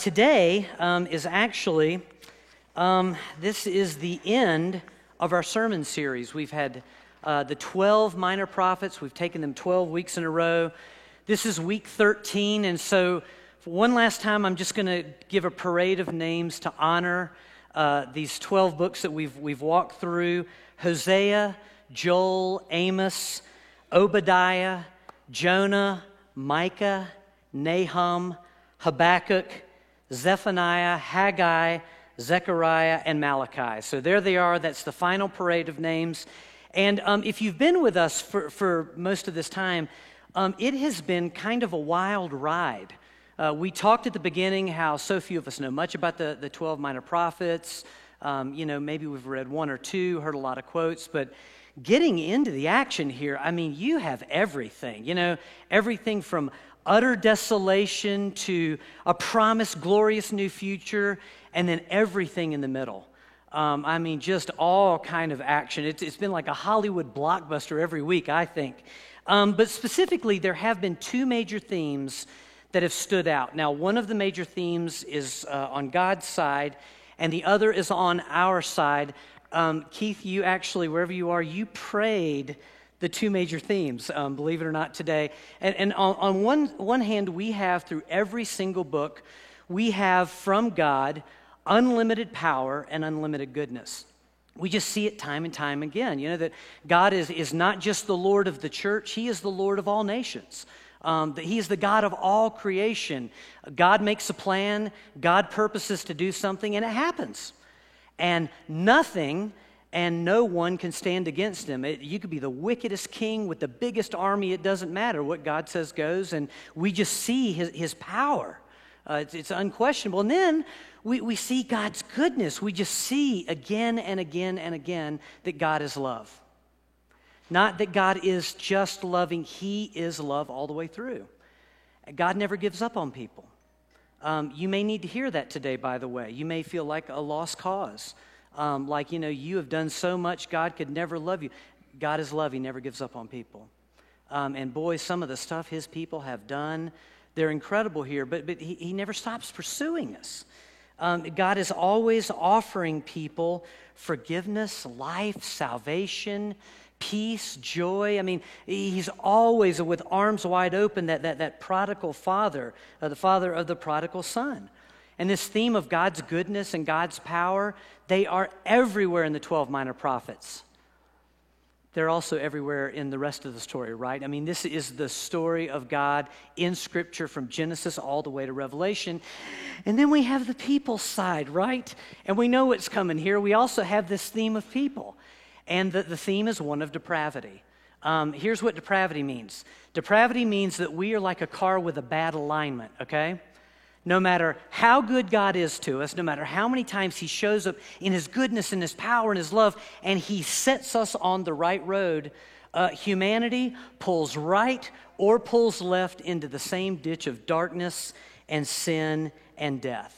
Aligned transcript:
Today 0.00 0.66
um, 0.78 1.06
is 1.08 1.26
actually, 1.26 2.00
um, 2.74 3.18
this 3.38 3.66
is 3.66 3.98
the 3.98 4.18
end 4.24 4.80
of 5.20 5.34
our 5.34 5.42
sermon 5.42 5.84
series. 5.84 6.32
We've 6.32 6.50
had 6.50 6.82
uh, 7.22 7.42
the 7.42 7.54
12 7.54 8.16
minor 8.16 8.46
prophets, 8.46 9.02
we've 9.02 9.12
taken 9.12 9.42
them 9.42 9.52
12 9.52 9.90
weeks 9.90 10.16
in 10.16 10.24
a 10.24 10.30
row. 10.30 10.70
This 11.26 11.44
is 11.44 11.60
week 11.60 11.86
13, 11.86 12.64
and 12.64 12.80
so 12.80 13.22
one 13.66 13.92
last 13.92 14.22
time, 14.22 14.46
I'm 14.46 14.56
just 14.56 14.74
going 14.74 14.86
to 14.86 15.04
give 15.28 15.44
a 15.44 15.50
parade 15.50 16.00
of 16.00 16.14
names 16.14 16.60
to 16.60 16.72
honor 16.78 17.30
uh, 17.74 18.06
these 18.14 18.38
12 18.38 18.78
books 18.78 19.02
that 19.02 19.10
we've, 19.10 19.36
we've 19.36 19.60
walked 19.60 20.00
through 20.00 20.46
Hosea, 20.78 21.54
Joel, 21.92 22.66
Amos, 22.70 23.42
Obadiah, 23.92 24.80
Jonah, 25.30 26.02
Micah, 26.34 27.06
Nahum, 27.52 28.34
Habakkuk, 28.78 29.46
Zephaniah, 30.12 30.98
Haggai, 30.98 31.78
Zechariah, 32.20 33.00
and 33.04 33.20
Malachi. 33.20 33.80
So 33.80 34.00
there 34.00 34.20
they 34.20 34.36
are. 34.36 34.58
That's 34.58 34.82
the 34.82 34.92
final 34.92 35.28
parade 35.28 35.68
of 35.68 35.78
names. 35.78 36.26
And 36.74 37.00
um, 37.00 37.22
if 37.24 37.40
you've 37.40 37.58
been 37.58 37.82
with 37.82 37.96
us 37.96 38.20
for, 38.20 38.50
for 38.50 38.92
most 38.96 39.28
of 39.28 39.34
this 39.34 39.48
time, 39.48 39.88
um, 40.34 40.54
it 40.58 40.74
has 40.74 41.00
been 41.00 41.30
kind 41.30 41.62
of 41.62 41.72
a 41.72 41.78
wild 41.78 42.32
ride. 42.32 42.94
Uh, 43.38 43.54
we 43.56 43.70
talked 43.70 44.06
at 44.06 44.12
the 44.12 44.20
beginning 44.20 44.68
how 44.68 44.96
so 44.96 45.18
few 45.18 45.38
of 45.38 45.48
us 45.48 45.58
know 45.58 45.70
much 45.70 45.94
about 45.94 46.18
the, 46.18 46.36
the 46.40 46.48
12 46.48 46.78
minor 46.78 47.00
prophets. 47.00 47.84
Um, 48.22 48.54
you 48.54 48.66
know, 48.66 48.78
maybe 48.78 49.06
we've 49.06 49.26
read 49.26 49.48
one 49.48 49.70
or 49.70 49.78
two, 49.78 50.20
heard 50.20 50.34
a 50.34 50.38
lot 50.38 50.58
of 50.58 50.66
quotes, 50.66 51.08
but 51.08 51.32
getting 51.82 52.18
into 52.18 52.50
the 52.50 52.68
action 52.68 53.08
here, 53.08 53.38
I 53.42 53.50
mean, 53.50 53.74
you 53.74 53.98
have 53.98 54.22
everything. 54.30 55.04
You 55.04 55.14
know, 55.14 55.36
everything 55.70 56.20
from 56.20 56.50
utter 56.86 57.16
desolation 57.16 58.32
to 58.32 58.78
a 59.06 59.14
promised 59.14 59.80
glorious 59.80 60.32
new 60.32 60.48
future, 60.48 61.18
and 61.52 61.68
then 61.68 61.80
everything 61.90 62.52
in 62.52 62.60
the 62.60 62.68
middle. 62.68 63.06
Um, 63.52 63.84
I 63.84 63.98
mean, 63.98 64.20
just 64.20 64.50
all 64.58 64.98
kind 64.98 65.32
of 65.32 65.40
action. 65.40 65.84
It's, 65.84 66.02
it's 66.02 66.16
been 66.16 66.30
like 66.30 66.46
a 66.46 66.54
Hollywood 66.54 67.14
blockbuster 67.14 67.80
every 67.80 68.02
week, 68.02 68.28
I 68.28 68.44
think. 68.44 68.76
Um, 69.26 69.52
but 69.52 69.68
specifically, 69.68 70.38
there 70.38 70.54
have 70.54 70.80
been 70.80 70.96
two 70.96 71.26
major 71.26 71.58
themes 71.58 72.26
that 72.72 72.82
have 72.84 72.92
stood 72.92 73.26
out. 73.26 73.56
Now, 73.56 73.72
one 73.72 73.96
of 73.96 74.06
the 74.06 74.14
major 74.14 74.44
themes 74.44 75.02
is 75.02 75.44
uh, 75.50 75.68
on 75.70 75.90
God's 75.90 76.26
side, 76.26 76.76
and 77.18 77.32
the 77.32 77.44
other 77.44 77.72
is 77.72 77.90
on 77.90 78.20
our 78.28 78.62
side. 78.62 79.14
Um, 79.52 79.86
Keith, 79.90 80.24
you 80.24 80.44
actually, 80.44 80.86
wherever 80.86 81.12
you 81.12 81.30
are, 81.30 81.42
you 81.42 81.66
prayed 81.66 82.56
the 83.00 83.08
two 83.08 83.30
major 83.30 83.58
themes, 83.58 84.10
um, 84.14 84.36
believe 84.36 84.62
it 84.62 84.66
or 84.66 84.72
not, 84.72 84.94
today. 84.94 85.30
And, 85.60 85.74
and 85.76 85.92
on, 85.94 86.16
on 86.16 86.42
one, 86.42 86.66
one 86.76 87.00
hand, 87.00 87.28
we 87.30 87.52
have 87.52 87.84
through 87.84 88.02
every 88.08 88.44
single 88.44 88.84
book, 88.84 89.22
we 89.68 89.90
have 89.90 90.30
from 90.30 90.70
God 90.70 91.22
unlimited 91.66 92.32
power 92.32 92.86
and 92.90 93.04
unlimited 93.04 93.52
goodness. 93.52 94.04
We 94.56 94.68
just 94.68 94.88
see 94.88 95.06
it 95.06 95.18
time 95.18 95.44
and 95.44 95.54
time 95.54 95.82
again. 95.82 96.18
You 96.18 96.30
know, 96.30 96.36
that 96.38 96.52
God 96.86 97.12
is, 97.12 97.30
is 97.30 97.54
not 97.54 97.80
just 97.80 98.06
the 98.06 98.16
Lord 98.16 98.46
of 98.48 98.60
the 98.60 98.68
church, 98.68 99.12
He 99.12 99.28
is 99.28 99.40
the 99.40 99.50
Lord 99.50 99.78
of 99.78 99.88
all 99.88 100.04
nations. 100.04 100.66
Um, 101.02 101.32
that 101.34 101.46
He 101.46 101.56
is 101.56 101.68
the 101.68 101.78
God 101.78 102.04
of 102.04 102.12
all 102.12 102.50
creation. 102.50 103.30
God 103.74 104.02
makes 104.02 104.28
a 104.28 104.34
plan, 104.34 104.92
God 105.18 105.50
purposes 105.50 106.04
to 106.04 106.14
do 106.14 106.30
something, 106.30 106.76
and 106.76 106.84
it 106.84 106.88
happens. 106.88 107.54
And 108.18 108.50
nothing 108.68 109.54
and 109.92 110.24
no 110.24 110.44
one 110.44 110.78
can 110.78 110.92
stand 110.92 111.26
against 111.26 111.66
him. 111.66 111.84
It, 111.84 112.00
you 112.00 112.18
could 112.20 112.30
be 112.30 112.38
the 112.38 112.50
wickedest 112.50 113.10
king 113.10 113.48
with 113.48 113.58
the 113.58 113.68
biggest 113.68 114.14
army, 114.14 114.52
it 114.52 114.62
doesn't 114.62 114.92
matter. 114.92 115.22
What 115.22 115.44
God 115.44 115.68
says 115.68 115.92
goes, 115.92 116.32
and 116.32 116.48
we 116.74 116.92
just 116.92 117.12
see 117.14 117.52
his, 117.52 117.70
his 117.70 117.94
power. 117.94 118.58
Uh, 119.06 119.14
it's, 119.22 119.34
it's, 119.34 119.50
unquestionable. 119.50 120.20
And 120.20 120.30
then 120.30 120.64
we, 121.02 121.20
we 121.20 121.34
see 121.34 121.62
God's 121.62 122.02
goodness. 122.14 122.62
We 122.62 122.72
just 122.72 122.94
see 122.94 123.46
again 123.48 123.98
and 123.98 124.20
again 124.20 124.58
and 124.58 124.74
again 124.74 125.18
that 125.44 125.58
God 125.58 125.82
is 125.82 125.96
love. 125.96 126.40
Not 127.48 127.78
that 127.78 127.92
God 127.92 128.24
is 128.24 128.54
just 128.54 129.02
loving, 129.02 129.42
He 129.42 129.90
is 129.94 130.20
love 130.20 130.50
all 130.50 130.68
the 130.68 130.72
way 130.72 130.86
through. 130.86 131.26
God 132.14 132.36
never 132.36 132.56
gives 132.56 132.80
up 132.80 132.96
on 132.96 133.10
people. 133.10 133.48
Um, 134.22 134.52
you 134.54 134.68
may 134.68 134.84
need 134.84 135.02
to 135.02 135.08
hear 135.08 135.30
that 135.30 135.50
today, 135.50 135.76
by 135.76 135.98
the 135.98 136.06
way. 136.06 136.30
You 136.30 136.44
may 136.44 136.62
feel 136.62 136.84
like 136.84 137.08
a 137.08 137.20
lost 137.20 137.58
cause 137.58 138.14
um, 138.56 138.88
like, 138.88 139.12
you 139.12 139.18
know, 139.18 139.28
you 139.28 139.56
have 139.56 139.68
done 139.68 139.88
so 139.88 140.18
much, 140.18 140.48
God 140.48 140.76
could 140.76 140.90
never 140.90 141.18
love 141.18 141.42
you. 141.42 141.50
God 141.98 142.20
is 142.20 142.32
love, 142.32 142.52
He 142.52 142.58
never 142.58 142.80
gives 142.80 143.00
up 143.00 143.16
on 143.16 143.28
people. 143.28 143.68
Um, 144.30 144.54
and 144.56 144.72
boy, 144.72 144.96
some 144.96 145.22
of 145.22 145.28
the 145.28 145.36
stuff 145.36 145.68
His 145.68 145.86
people 145.86 146.20
have 146.20 146.46
done, 146.46 146.92
they're 147.34 147.50
incredible 147.50 148.02
here, 148.02 148.26
but, 148.26 148.46
but 148.46 148.60
he, 148.60 148.74
he 148.74 148.92
never 148.92 149.12
stops 149.12 149.50
pursuing 149.50 150.16
us. 150.16 150.44
Um, 150.98 151.22
God 151.22 151.58
is 151.58 151.70
always 151.70 152.30
offering 152.30 153.02
people 153.02 153.64
forgiveness, 153.94 154.84
life, 154.84 155.42
salvation, 155.42 156.54
peace, 156.98 157.56
joy. 157.56 158.18
I 158.18 158.22
mean, 158.22 158.42
He's 158.66 159.08
always 159.18 159.80
with 159.80 160.02
arms 160.10 160.44
wide 160.44 160.74
open, 160.74 161.06
that, 161.06 161.22
that, 161.22 161.38
that 161.38 161.60
prodigal 161.60 162.12
father, 162.12 162.74
uh, 163.00 163.08
the 163.08 163.16
father 163.16 163.52
of 163.52 163.66
the 163.66 163.76
prodigal 163.76 164.22
son. 164.22 164.68
And 165.20 165.28
this 165.28 165.46
theme 165.46 165.76
of 165.76 165.90
God's 165.90 166.22
goodness 166.22 166.72
and 166.72 166.86
God's 166.86 167.18
power, 167.18 167.74
they 168.08 168.24
are 168.24 168.48
everywhere 168.64 169.22
in 169.22 169.34
the 169.34 169.38
12 169.38 169.68
minor 169.68 169.92
prophets. 169.92 170.62
They're 171.92 172.08
also 172.08 172.38
everywhere 172.38 172.88
in 172.88 173.10
the 173.10 173.18
rest 173.18 173.44
of 173.44 173.52
the 173.52 173.60
story, 173.60 173.94
right? 173.94 174.24
I 174.24 174.28
mean, 174.28 174.46
this 174.46 174.64
is 174.64 174.92
the 174.92 175.10
story 175.10 175.68
of 175.68 175.90
God 175.90 176.26
in 176.56 176.74
Scripture 176.74 177.28
from 177.28 177.48
Genesis 177.48 177.98
all 177.98 178.22
the 178.22 178.30
way 178.30 178.46
to 178.46 178.54
Revelation. 178.54 179.20
And 179.84 179.98
then 179.98 180.08
we 180.08 180.22
have 180.22 180.46
the 180.46 180.54
people 180.54 180.96
side, 180.96 181.50
right? 181.50 181.94
And 182.24 182.38
we 182.38 182.48
know 182.48 182.64
what's 182.64 182.88
coming 182.88 183.18
here. 183.18 183.38
We 183.38 183.52
also 183.52 183.82
have 183.82 184.08
this 184.08 184.26
theme 184.26 184.56
of 184.56 184.70
people. 184.70 185.18
And 185.66 185.92
the, 185.92 186.02
the 186.02 186.16
theme 186.16 186.48
is 186.48 186.62
one 186.62 186.80
of 186.80 186.92
depravity. 186.92 187.62
Um, 188.02 188.32
here's 188.32 188.62
what 188.62 188.74
depravity 188.74 189.22
means 189.22 189.66
depravity 189.92 190.46
means 190.46 190.78
that 190.78 190.94
we 190.94 191.14
are 191.14 191.20
like 191.20 191.42
a 191.42 191.46
car 191.46 191.78
with 191.78 191.98
a 191.98 192.02
bad 192.02 192.32
alignment, 192.32 192.92
okay? 193.02 193.38
No 194.04 194.18
matter 194.18 194.56
how 194.70 195.02
good 195.02 195.30
God 195.30 195.56
is 195.56 195.78
to 195.80 196.02
us, 196.02 196.16
no 196.16 196.22
matter 196.22 196.44
how 196.44 196.68
many 196.68 196.84
times 196.84 197.16
He 197.16 197.26
shows 197.26 197.66
up 197.66 197.76
in 198.00 198.12
His 198.12 198.28
goodness 198.28 198.72
and 198.72 198.80
His 198.80 198.94
power 198.94 199.30
and 199.30 199.38
His 199.38 199.52
love, 199.52 199.76
and 200.02 200.18
He 200.18 200.42
sets 200.42 200.96
us 200.96 201.14
on 201.14 201.44
the 201.44 201.52
right 201.52 201.86
road, 201.86 202.32
uh, 202.72 202.88
humanity 202.88 203.74
pulls 203.98 204.36
right 204.36 204.90
or 205.18 205.38
pulls 205.38 205.82
left 205.82 206.20
into 206.22 206.48
the 206.48 206.58
same 206.58 206.96
ditch 206.96 207.26
of 207.26 207.44
darkness 207.44 208.14
and 208.48 208.66
sin 208.66 209.32
and 209.58 209.80
death. 209.80 210.16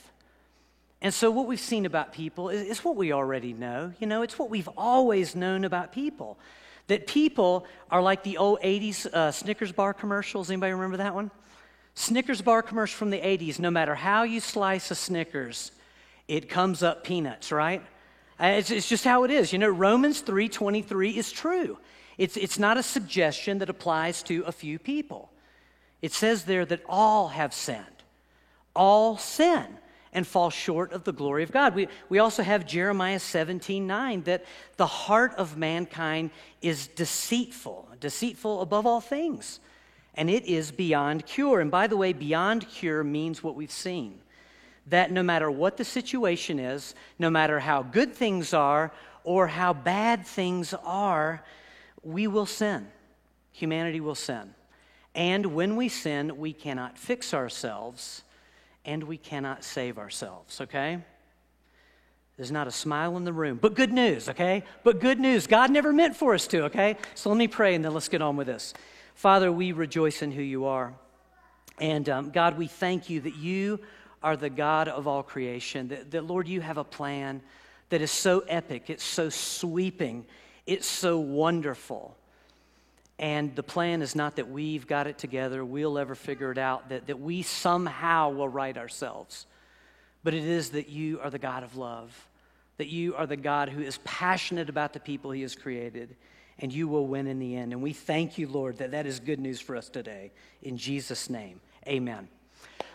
And 1.00 1.12
so, 1.12 1.32
what 1.32 1.48
we've 1.48 1.58
seen 1.58 1.84
about 1.84 2.12
people 2.12 2.48
is, 2.48 2.62
is 2.62 2.84
what 2.84 2.94
we 2.94 3.12
already 3.12 3.52
know. 3.52 3.92
You 3.98 4.06
know, 4.06 4.22
it's 4.22 4.38
what 4.38 4.48
we've 4.48 4.68
always 4.76 5.34
known 5.34 5.64
about 5.64 5.92
people. 5.92 6.38
That 6.86 7.08
people 7.08 7.66
are 7.90 8.00
like 8.00 8.22
the 8.22 8.36
old 8.36 8.60
80s 8.60 9.06
uh, 9.06 9.32
Snickers 9.32 9.72
bar 9.72 9.94
commercials. 9.94 10.50
Anybody 10.50 10.72
remember 10.72 10.98
that 10.98 11.14
one? 11.14 11.32
Snickers 11.94 12.40
bar 12.40 12.62
commercial 12.62 12.96
from 12.96 13.10
the 13.10 13.20
80s, 13.20 13.58
no 13.58 13.70
matter 13.70 13.94
how 13.94 14.22
you 14.22 14.40
slice 14.40 14.90
a 14.90 14.94
Snickers, 14.94 15.72
it 16.26 16.48
comes 16.48 16.82
up 16.82 17.04
peanuts, 17.04 17.52
right? 17.52 17.82
Uh, 18.40 18.46
it's, 18.46 18.70
it's 18.70 18.88
just 18.88 19.04
how 19.04 19.24
it 19.24 19.30
is. 19.30 19.52
You 19.52 19.58
know, 19.58 19.68
Romans 19.68 20.22
3.23 20.22 21.16
is 21.16 21.30
true. 21.30 21.78
It's, 22.16 22.36
it's 22.36 22.58
not 22.58 22.76
a 22.76 22.82
suggestion 22.82 23.58
that 23.58 23.68
applies 23.68 24.22
to 24.24 24.42
a 24.46 24.52
few 24.52 24.78
people. 24.78 25.30
It 26.00 26.12
says 26.12 26.44
there 26.44 26.64
that 26.64 26.82
all 26.88 27.28
have 27.28 27.52
sinned. 27.52 27.86
All 28.74 29.18
sin 29.18 29.66
and 30.14 30.26
fall 30.26 30.50
short 30.50 30.92
of 30.92 31.04
the 31.04 31.12
glory 31.12 31.42
of 31.42 31.52
God. 31.52 31.74
We, 31.74 31.88
we 32.08 32.18
also 32.18 32.42
have 32.42 32.66
Jeremiah 32.66 33.18
17 33.18 33.86
9 33.86 34.22
that 34.22 34.44
the 34.76 34.86
heart 34.86 35.34
of 35.36 35.56
mankind 35.56 36.30
is 36.60 36.86
deceitful, 36.86 37.88
deceitful 38.00 38.60
above 38.60 38.86
all 38.86 39.00
things 39.00 39.60
and 40.14 40.28
it 40.28 40.44
is 40.46 40.70
beyond 40.70 41.26
cure. 41.26 41.60
And 41.60 41.70
by 41.70 41.86
the 41.86 41.96
way, 41.96 42.12
beyond 42.12 42.68
cure 42.68 43.02
means 43.02 43.42
what 43.42 43.54
we've 43.54 43.70
seen 43.70 44.20
that 44.86 45.12
no 45.12 45.22
matter 45.22 45.50
what 45.50 45.76
the 45.76 45.84
situation 45.84 46.58
is, 46.58 46.94
no 47.18 47.30
matter 47.30 47.60
how 47.60 47.82
good 47.82 48.12
things 48.12 48.52
are 48.52 48.92
or 49.24 49.46
how 49.46 49.72
bad 49.72 50.26
things 50.26 50.74
are, 50.84 51.44
we 52.02 52.26
will 52.26 52.46
sin. 52.46 52.88
Humanity 53.52 54.00
will 54.00 54.14
sin. 54.14 54.54
And 55.14 55.46
when 55.54 55.76
we 55.76 55.88
sin, 55.88 56.36
we 56.38 56.52
cannot 56.52 56.98
fix 56.98 57.32
ourselves 57.34 58.22
and 58.84 59.04
we 59.04 59.16
cannot 59.16 59.62
save 59.62 59.98
ourselves, 59.98 60.60
okay? 60.60 60.98
There's 62.36 62.50
not 62.50 62.66
a 62.66 62.72
smile 62.72 63.16
in 63.16 63.24
the 63.24 63.32
room. 63.32 63.58
But 63.60 63.74
good 63.74 63.92
news, 63.92 64.28
okay? 64.28 64.64
But 64.82 65.00
good 65.00 65.20
news. 65.20 65.46
God 65.46 65.70
never 65.70 65.92
meant 65.92 66.16
for 66.16 66.34
us 66.34 66.46
to, 66.48 66.64
okay? 66.64 66.96
So 67.14 67.28
let 67.28 67.38
me 67.38 67.46
pray 67.46 67.74
and 67.74 67.84
then 67.84 67.94
let's 67.94 68.08
get 68.08 68.22
on 68.22 68.36
with 68.36 68.48
this. 68.48 68.74
Father, 69.14 69.52
we 69.52 69.72
rejoice 69.72 70.22
in 70.22 70.32
who 70.32 70.42
you 70.42 70.64
are. 70.64 70.94
And 71.78 72.08
um, 72.08 72.30
God, 72.30 72.58
we 72.58 72.66
thank 72.66 73.10
you 73.10 73.20
that 73.20 73.36
you 73.36 73.80
are 74.22 74.36
the 74.36 74.50
God 74.50 74.88
of 74.88 75.08
all 75.08 75.22
creation, 75.22 75.88
that, 75.88 76.10
that, 76.12 76.24
Lord, 76.24 76.46
you 76.46 76.60
have 76.60 76.78
a 76.78 76.84
plan 76.84 77.42
that 77.88 78.00
is 78.00 78.10
so 78.10 78.40
epic, 78.40 78.88
it's 78.88 79.04
so 79.04 79.28
sweeping, 79.28 80.24
it's 80.66 80.86
so 80.86 81.18
wonderful. 81.18 82.16
And 83.18 83.54
the 83.54 83.62
plan 83.62 84.00
is 84.00 84.14
not 84.14 84.36
that 84.36 84.48
we've 84.48 84.86
got 84.86 85.06
it 85.06 85.18
together, 85.18 85.64
we'll 85.64 85.98
ever 85.98 86.14
figure 86.14 86.52
it 86.52 86.58
out, 86.58 86.88
that, 86.88 87.06
that 87.08 87.20
we 87.20 87.42
somehow 87.42 88.30
will 88.30 88.48
right 88.48 88.76
ourselves. 88.76 89.46
but 90.24 90.34
it 90.34 90.44
is 90.44 90.70
that 90.70 90.88
you 90.88 91.20
are 91.20 91.30
the 91.30 91.38
God 91.38 91.62
of 91.62 91.76
love, 91.76 92.28
that 92.78 92.88
you 92.88 93.14
are 93.16 93.26
the 93.26 93.36
God 93.36 93.68
who 93.68 93.82
is 93.82 93.98
passionate 94.04 94.68
about 94.68 94.92
the 94.92 95.00
people 95.00 95.30
he 95.30 95.42
has 95.42 95.54
created, 95.54 96.16
and 96.62 96.72
you 96.72 96.86
will 96.86 97.06
win 97.06 97.26
in 97.26 97.40
the 97.40 97.56
end. 97.56 97.72
And 97.72 97.82
we 97.82 97.92
thank 97.92 98.38
you, 98.38 98.46
Lord, 98.46 98.78
that 98.78 98.92
that 98.92 99.04
is 99.04 99.18
good 99.18 99.40
news 99.40 99.60
for 99.60 99.76
us 99.76 99.88
today. 99.88 100.30
In 100.62 100.78
Jesus' 100.78 101.28
name, 101.28 101.60
amen. 101.86 102.28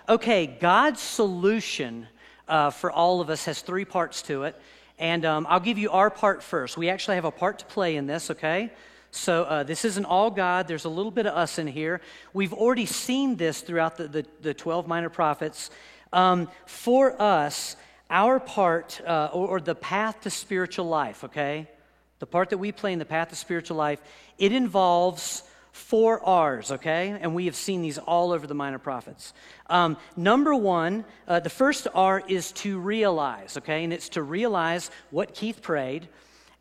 Okay, 0.08 0.48
God's 0.48 1.02
solution 1.02 2.08
uh, 2.48 2.70
for 2.70 2.90
all 2.90 3.20
of 3.20 3.30
us 3.30 3.44
has 3.44 3.62
three 3.62 3.84
parts 3.84 4.22
to 4.24 4.44
it. 4.44 4.60
And 4.98 5.26
um, 5.26 5.46
I'll 5.50 5.60
give 5.60 5.78
you 5.78 5.92
our 5.92 6.10
part 6.10 6.42
first. 6.42 6.78
We 6.78 6.90
actually 6.90 7.16
have 7.16 7.26
a 7.26 7.32
part 7.32 7.60
to 7.60 7.66
play 7.66 7.98
in 7.98 8.08
this, 8.08 8.32
okay? 8.32 8.72
So 9.12 9.44
uh, 9.44 9.64
this 9.64 9.84
isn't 9.84 10.06
all 10.06 10.32
God. 10.32 10.68
There's 10.68 10.86
a 10.86 10.90
little 10.90 11.12
bit 11.12 11.28
of 11.28 11.36
us 11.36 11.60
in 11.60 11.68
here. 11.68 12.00
We've 12.34 12.54
already 12.54 12.86
seen 12.86 13.36
this 13.36 13.60
throughout 13.60 13.98
the, 13.98 14.08
the, 14.08 14.26
the 14.42 14.54
12 14.54 14.88
minor 14.88 15.10
prophets. 15.10 15.72
Um, 16.14 16.48
for 16.66 17.22
us, 17.22 17.76
our 18.10 18.40
part, 18.40 19.02
uh, 19.06 19.30
or, 19.34 19.48
or 19.50 19.60
the 19.60 19.76
path 19.76 20.22
to 20.22 20.30
spiritual 20.30 20.86
life, 20.86 21.26
okay? 21.26 21.68
The 22.20 22.26
part 22.26 22.50
that 22.50 22.58
we 22.58 22.72
play 22.72 22.94
in 22.94 23.00
the 23.00 23.06
path 23.06 23.32
of 23.32 23.38
spiritual 23.38 23.78
life, 23.78 24.02
it 24.38 24.52
involves 24.52 25.44
four 25.72 26.24
R's, 26.26 26.72
okay? 26.72 27.18
And 27.22 27.36
we 27.36 27.46
have 27.46 27.56
seen 27.56 27.82
these 27.82 28.00
all 28.00 28.32
over 28.32 28.48
the 28.48 28.56
minor 28.56 28.80
prophets. 28.80 29.34
Um, 29.70 29.98
number 30.16 30.56
one, 30.56 31.06
uh, 31.28 31.40
the 31.40 31.50
first 31.50 31.88
R 31.94 32.24
is 32.28 32.52
to 32.54 32.80
realize, 32.80 33.58
okay? 33.58 33.84
And 33.84 33.94
it's 33.94 34.10
to 34.10 34.24
realize 34.24 34.90
what 35.12 35.36
Keith 35.36 35.62
prayed 35.62 36.08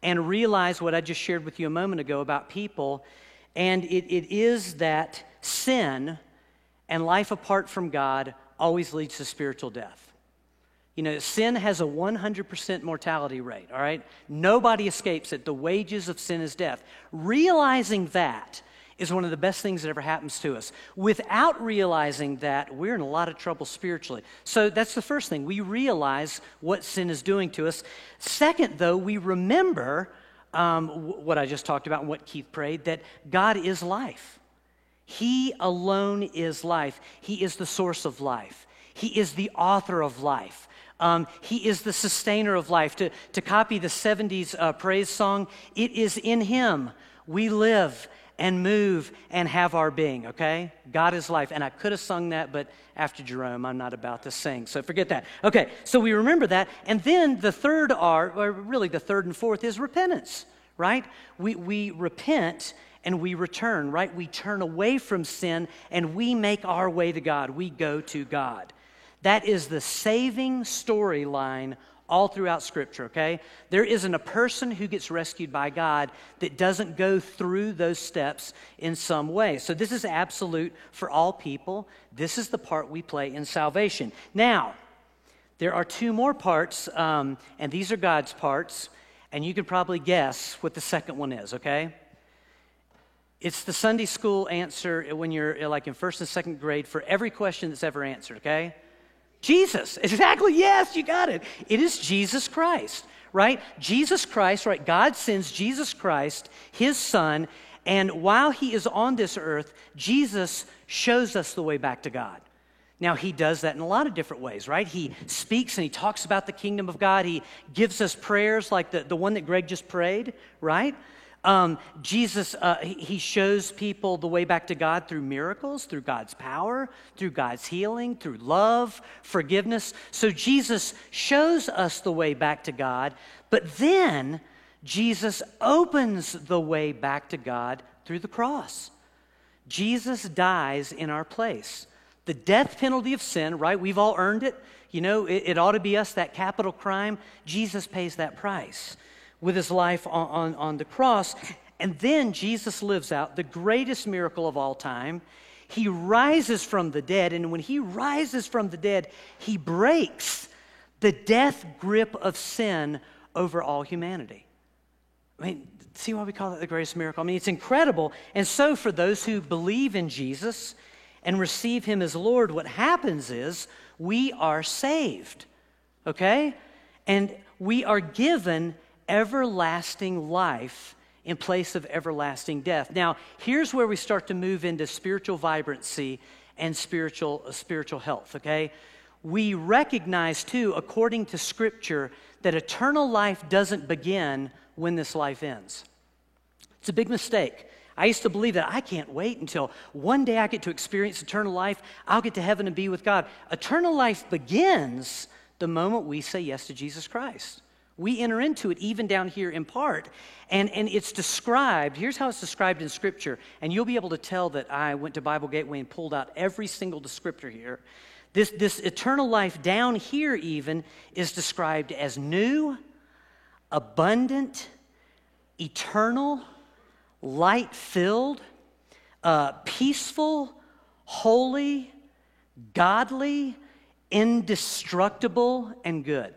and 0.02 0.28
realize 0.28 0.82
what 0.82 0.94
I 0.94 1.00
just 1.00 1.20
shared 1.20 1.44
with 1.44 1.58
you 1.58 1.66
a 1.66 1.70
moment 1.70 2.00
ago 2.00 2.20
about 2.20 2.50
people. 2.50 3.04
And 3.54 3.84
it, 3.84 4.14
it 4.14 4.30
is 4.30 4.74
that 4.74 5.24
sin 5.40 6.18
and 6.88 7.06
life 7.06 7.30
apart 7.30 7.70
from 7.70 7.88
God 7.88 8.34
always 8.58 8.92
leads 8.92 9.16
to 9.16 9.24
spiritual 9.24 9.70
death. 9.70 10.05
You 10.96 11.02
know, 11.02 11.19
sin 11.19 11.54
has 11.54 11.82
a 11.82 11.84
100% 11.84 12.82
mortality 12.82 13.43
rate, 13.43 13.69
all 13.72 13.78
right? 13.78 14.02
Nobody 14.28 14.88
escapes 14.88 15.32
it. 15.32 15.44
The 15.44 15.54
wages 15.54 16.08
of 16.08 16.19
sin 16.19 16.40
is 16.40 16.54
death. 16.54 16.82
Realizing 17.12 18.06
that 18.08 18.62
is 18.98 19.12
one 19.12 19.25
of 19.25 19.31
the 19.31 19.37
best 19.37 19.60
things 19.60 19.82
that 19.82 19.90
ever 19.90 20.00
happens 20.00 20.38
to 20.40 20.56
us. 20.56 20.72
Without 20.96 21.62
realizing 21.62 22.37
that, 22.37 22.75
we're 22.75 22.94
in 22.94 23.02
a 23.02 23.08
lot 23.08 23.28
of 23.28 23.37
trouble 23.37 23.66
spiritually. 23.66 24.22
So 24.44 24.70
that's 24.70 24.94
the 24.94 25.02
first 25.02 25.28
thing. 25.28 25.44
We 25.44 25.60
realize 25.60 26.40
what 26.60 26.82
sin 26.82 27.10
is 27.10 27.22
doing 27.22 27.50
to 27.50 27.66
us. 27.66 27.82
Second, 28.19 28.78
though, 28.78 28.96
we 28.96 29.19
remember 29.19 30.10
um, 30.54 30.88
what 31.25 31.37
I 31.37 31.44
just 31.44 31.66
talked 31.66 31.87
about 31.87 32.00
and 32.00 32.08
what 32.08 32.25
Keith 32.25 32.50
prayed 32.52 32.84
that 32.84 33.02
God 33.31 33.58
is 33.58 33.82
life. 33.82 34.38
He 35.04 35.52
alone 35.60 36.22
is 36.22 36.64
life. 36.64 36.99
He 37.20 37.42
is 37.42 37.56
the 37.56 37.66
source 37.66 38.06
of 38.06 38.22
life. 38.22 38.66
He 38.94 39.08
is 39.08 39.34
the 39.34 39.50
author 39.54 40.02
of 40.02 40.22
life. 40.22 40.69
Um, 40.98 41.26
he 41.40 41.66
is 41.66 41.82
the 41.82 41.93
sustainer 41.93 42.54
of 42.54 42.70
life. 42.70 42.96
To, 42.96 43.10
to 43.32 43.40
copy 43.40 43.78
the 43.78 43.88
70s 43.88 44.54
uh, 44.58 44.72
praise 44.72 45.08
song, 45.08 45.46
it 45.75 45.93
is 45.93 46.16
in 46.16 46.40
Him 46.40 46.90
we 47.26 47.48
live 47.48 48.08
and 48.38 48.62
move 48.62 49.12
and 49.31 49.48
have 49.48 49.75
our 49.75 49.90
being, 49.90 50.26
okay? 50.26 50.72
God 50.93 51.14
is 51.14 51.31
life. 51.31 51.52
And 51.52 51.64
I 51.64 51.70
could 51.70 51.93
have 51.93 52.00
sung 52.00 52.31
that, 52.31 52.52
but 52.52 52.69
after 52.96 53.22
Jerome, 53.22 53.64
I'm 53.64 53.78
not 53.78 53.94
about 53.94 54.22
to 54.25 54.31
sing. 54.31 54.66
So 54.66 54.82
forget 54.82 55.08
that. 55.08 55.25
Okay, 55.43 55.70
so 55.84 56.00
we 56.00 56.12
remember 56.12 56.46
that. 56.48 56.69
And 56.87 57.02
then 57.02 57.40
the 57.40 57.52
third 57.52 57.92
R, 57.92 58.31
or 58.31 58.52
really 58.52 58.88
the 58.88 59.00
third 59.00 59.25
and 59.26 59.37
fourth, 59.37 59.64
is 59.64 59.81
repentance, 59.81 60.44
right? 60.76 61.04
We, 61.38 61.54
we 61.54 61.90
repent 61.92 62.75
and 63.04 63.20
we 63.20 63.34
return, 63.34 63.90
right? 63.90 64.14
We 64.14 64.26
turn 64.26 64.60
away 64.60 64.99
from 64.99 65.25
sin 65.25 65.69
and 65.90 66.14
we 66.14 66.34
make 66.34 66.64
our 66.64 66.90
way 66.90 67.12
to 67.12 67.20
God. 67.20 67.50
We 67.50 67.70
go 67.70 68.00
to 68.02 68.25
God. 68.25 68.72
That 69.22 69.46
is 69.46 69.68
the 69.68 69.80
saving 69.80 70.62
storyline 70.62 71.76
all 72.08 72.28
throughout 72.28 72.62
Scripture, 72.62 73.06
okay? 73.06 73.40
There 73.70 73.84
isn't 73.84 74.14
a 74.14 74.18
person 74.18 74.70
who 74.70 74.86
gets 74.86 75.10
rescued 75.10 75.52
by 75.52 75.70
God 75.70 76.10
that 76.38 76.56
doesn't 76.56 76.96
go 76.96 77.18
through 77.18 77.72
those 77.72 77.98
steps 77.98 78.52
in 78.78 78.94
some 78.94 79.28
way. 79.28 79.58
So, 79.58 79.74
this 79.74 79.92
is 79.92 80.04
absolute 80.04 80.72
for 80.92 81.10
all 81.10 81.32
people. 81.32 81.88
This 82.12 82.38
is 82.38 82.48
the 82.48 82.58
part 82.58 82.90
we 82.90 83.02
play 83.02 83.34
in 83.34 83.44
salvation. 83.44 84.12
Now, 84.34 84.74
there 85.58 85.74
are 85.74 85.84
two 85.84 86.12
more 86.12 86.34
parts, 86.34 86.88
um, 86.94 87.38
and 87.58 87.72
these 87.72 87.90
are 87.90 87.96
God's 87.96 88.32
parts, 88.32 88.88
and 89.32 89.44
you 89.44 89.54
can 89.54 89.64
probably 89.64 89.98
guess 89.98 90.54
what 90.60 90.74
the 90.74 90.80
second 90.80 91.16
one 91.16 91.32
is, 91.32 91.54
okay? 91.54 91.94
It's 93.40 93.64
the 93.64 93.72
Sunday 93.72 94.06
school 94.06 94.48
answer 94.48 95.14
when 95.14 95.30
you're 95.30 95.68
like 95.68 95.86
in 95.86 95.94
first 95.94 96.20
and 96.20 96.28
second 96.28 96.60
grade 96.60 96.86
for 96.86 97.02
every 97.02 97.30
question 97.30 97.70
that's 97.70 97.82
ever 97.82 98.04
answered, 98.04 98.38
okay? 98.38 98.74
Jesus. 99.40 99.96
Exactly. 99.98 100.56
Yes, 100.56 100.96
you 100.96 101.02
got 101.02 101.28
it. 101.28 101.42
It 101.68 101.80
is 101.80 101.98
Jesus 101.98 102.48
Christ, 102.48 103.04
right? 103.32 103.60
Jesus 103.78 104.26
Christ, 104.26 104.66
right? 104.66 104.84
God 104.84 105.16
sends 105.16 105.52
Jesus 105.52 105.94
Christ, 105.94 106.48
his 106.72 106.96
son, 106.96 107.48
and 107.86 108.10
while 108.22 108.50
he 108.50 108.74
is 108.74 108.86
on 108.86 109.14
this 109.14 109.38
earth, 109.38 109.72
Jesus 109.94 110.66
shows 110.86 111.36
us 111.36 111.54
the 111.54 111.62
way 111.62 111.76
back 111.76 112.02
to 112.02 112.10
God. 112.10 112.40
Now, 112.98 113.14
he 113.14 113.30
does 113.30 113.60
that 113.60 113.74
in 113.74 113.80
a 113.80 113.86
lot 113.86 114.06
of 114.06 114.14
different 114.14 114.42
ways, 114.42 114.68
right? 114.68 114.88
He 114.88 115.14
speaks 115.26 115.76
and 115.78 115.82
he 115.84 115.90
talks 115.90 116.24
about 116.24 116.46
the 116.46 116.52
kingdom 116.52 116.88
of 116.88 116.98
God. 116.98 117.26
He 117.26 117.42
gives 117.74 118.00
us 118.00 118.14
prayers 118.14 118.72
like 118.72 118.90
the, 118.90 119.00
the 119.04 119.14
one 119.16 119.34
that 119.34 119.46
Greg 119.46 119.68
just 119.68 119.86
prayed, 119.86 120.32
right? 120.60 120.96
Um, 121.46 121.78
Jesus, 122.02 122.56
uh, 122.60 122.78
he 122.82 123.19
shows 123.19 123.70
people 123.70 124.16
the 124.16 124.26
way 124.26 124.44
back 124.44 124.66
to 124.66 124.75
God 124.75 125.06
through 125.06 125.22
miracles, 125.22 125.84
through 125.84 126.00
God's 126.00 126.34
power, 126.34 126.88
through 127.16 127.31
God's 127.31 127.64
healing, 127.64 128.16
through 128.16 128.38
love, 128.38 129.00
forgiveness. 129.22 129.94
So 130.10 130.32
Jesus 130.32 130.93
shows 131.12 131.69
us 131.69 132.00
the 132.00 132.10
way 132.10 132.34
back 132.34 132.64
to 132.64 132.72
God, 132.72 133.14
but 133.48 133.76
then 133.76 134.40
Jesus 134.82 135.40
opens 135.60 136.32
the 136.32 136.60
way 136.60 136.90
back 136.90 137.28
to 137.28 137.37
God 137.37 137.84
through 138.04 138.19
the 138.19 138.28
cross. 138.28 138.90
Jesus 139.69 140.25
dies 140.25 140.90
in 140.90 141.10
our 141.10 141.25
place. 141.25 141.87
The 142.25 142.34
death 142.34 142.76
penalty 142.78 143.12
of 143.12 143.22
sin, 143.22 143.58
right? 143.58 143.78
We've 143.78 143.99
all 143.99 144.16
earned 144.19 144.42
it. 144.42 144.60
You 144.90 145.00
know, 145.00 145.26
it, 145.26 145.44
it 145.46 145.58
ought 145.58 145.72
to 145.72 145.81
be 145.81 145.96
us, 145.96 146.14
that 146.14 146.34
capital 146.34 146.72
crime. 146.72 147.19
Jesus 147.44 147.87
pays 147.87 148.16
that 148.16 148.37
price 148.37 148.96
with 149.40 149.56
his 149.56 149.70
life 149.70 150.06
on, 150.06 150.28
on, 150.28 150.54
on 150.54 150.76
the 150.76 150.84
cross. 150.84 151.34
And 151.78 151.98
then 151.98 152.32
Jesus 152.32 152.82
lives 152.82 153.12
out 153.12 153.36
the 153.36 153.42
greatest 153.42 154.06
miracle 154.06 154.48
of 154.48 154.56
all 154.56 154.74
time. 154.74 155.20
He 155.68 155.88
rises 155.88 156.64
from 156.64 156.92
the 156.92 157.02
dead, 157.02 157.32
and 157.32 157.50
when 157.50 157.60
he 157.60 157.78
rises 157.78 158.46
from 158.46 158.70
the 158.70 158.76
dead, 158.76 159.08
he 159.38 159.56
breaks 159.56 160.48
the 161.00 161.12
death 161.12 161.66
grip 161.80 162.14
of 162.14 162.37
sin 162.37 163.00
over 163.34 163.62
all 163.62 163.82
humanity. 163.82 164.46
I 165.38 165.44
mean, 165.44 165.68
see 165.94 166.14
why 166.14 166.22
we 166.22 166.32
call 166.32 166.54
it 166.54 166.61
the 166.61 166.66
greatest 166.66 166.96
miracle? 166.96 167.22
I 167.22 167.25
mean, 167.26 167.37
it's 167.37 167.49
incredible. 167.49 168.12
And 168.34 168.46
so, 168.46 168.76
for 168.76 168.92
those 168.92 169.25
who 169.25 169.40
believe 169.40 169.96
in 169.96 170.08
Jesus 170.08 170.75
and 171.22 171.38
receive 171.38 171.84
him 171.84 172.00
as 172.00 172.14
Lord, 172.14 172.50
what 172.50 172.66
happens 172.66 173.30
is 173.30 173.68
we 173.99 174.32
are 174.32 174.62
saved, 174.62 175.44
okay? 176.06 176.54
And 177.06 177.34
we 177.58 177.84
are 177.84 178.00
given 178.00 178.75
everlasting 179.08 180.30
life 180.30 180.94
in 181.25 181.36
place 181.36 181.75
of 181.75 181.84
everlasting 181.86 182.60
death. 182.60 182.90
Now, 182.92 183.16
here's 183.38 183.75
where 183.75 183.86
we 183.86 183.96
start 183.96 184.28
to 184.28 184.34
move 184.34 184.64
into 184.64 184.86
spiritual 184.86 185.36
vibrancy 185.36 186.20
and 186.56 186.75
spiritual, 186.76 187.42
uh, 187.46 187.50
spiritual 187.50 187.98
health, 187.98 188.36
okay? 188.36 188.72
We 189.22 189.54
recognize, 189.54 190.44
too, 190.44 190.72
according 190.75 191.26
to 191.26 191.38
Scripture, 191.38 192.12
that 192.42 192.54
eternal 192.54 193.10
life 193.10 193.48
doesn't 193.48 193.88
begin 193.88 194.50
when 194.76 194.94
this 194.94 195.14
life 195.14 195.42
ends. 195.42 195.84
It's 196.80 196.88
a 196.88 196.92
big 196.92 197.08
mistake. 197.08 197.66
I 197.96 198.06
used 198.06 198.22
to 198.22 198.28
believe 198.28 198.54
that 198.54 198.68
I 198.70 198.80
can't 198.80 199.12
wait 199.12 199.38
until 199.38 199.72
one 199.92 200.25
day 200.25 200.38
I 200.38 200.46
get 200.46 200.62
to 200.62 200.70
experience 200.70 201.22
eternal 201.22 201.52
life. 201.52 201.82
I'll 202.06 202.20
get 202.20 202.34
to 202.34 202.42
heaven 202.42 202.66
and 202.66 202.76
be 202.76 202.88
with 202.88 203.02
God. 203.02 203.26
Eternal 203.50 203.96
life 203.96 204.28
begins 204.30 205.26
the 205.58 205.66
moment 205.66 206.04
we 206.04 206.20
say 206.20 206.40
yes 206.40 206.66
to 206.66 206.75
Jesus 206.75 207.08
Christ. 207.08 207.62
We 207.98 208.20
enter 208.20 208.40
into 208.40 208.70
it 208.70 208.78
even 208.78 209.06
down 209.06 209.28
here 209.28 209.50
in 209.50 209.64
part. 209.64 210.10
And, 210.50 210.70
and 210.70 210.88
it's 210.88 211.12
described, 211.12 211.96
here's 211.96 212.16
how 212.16 212.28
it's 212.28 212.40
described 212.40 212.82
in 212.82 212.88
Scripture. 212.88 213.38
And 213.62 213.72
you'll 213.72 213.86
be 213.86 213.96
able 213.96 214.10
to 214.10 214.18
tell 214.18 214.50
that 214.50 214.70
I 214.70 214.94
went 214.94 215.14
to 215.14 215.20
Bible 215.22 215.48
Gateway 215.48 215.80
and 215.80 215.88
pulled 215.88 216.12
out 216.12 216.30
every 216.36 216.66
single 216.66 217.00
descriptor 217.00 217.50
here. 217.50 217.80
This, 218.34 218.50
this 218.50 218.80
eternal 218.80 219.28
life 219.28 219.62
down 219.62 219.94
here, 219.94 220.34
even, 220.34 220.84
is 221.14 221.32
described 221.32 221.90
as 221.90 222.18
new, 222.18 222.76
abundant, 223.72 224.68
eternal, 225.58 226.42
light 227.22 227.74
filled, 227.74 228.42
uh, 229.24 229.52
peaceful, 229.64 230.52
holy, 231.06 231.90
godly, 232.74 233.56
indestructible, 234.10 235.72
and 235.82 236.04
good. 236.04 236.34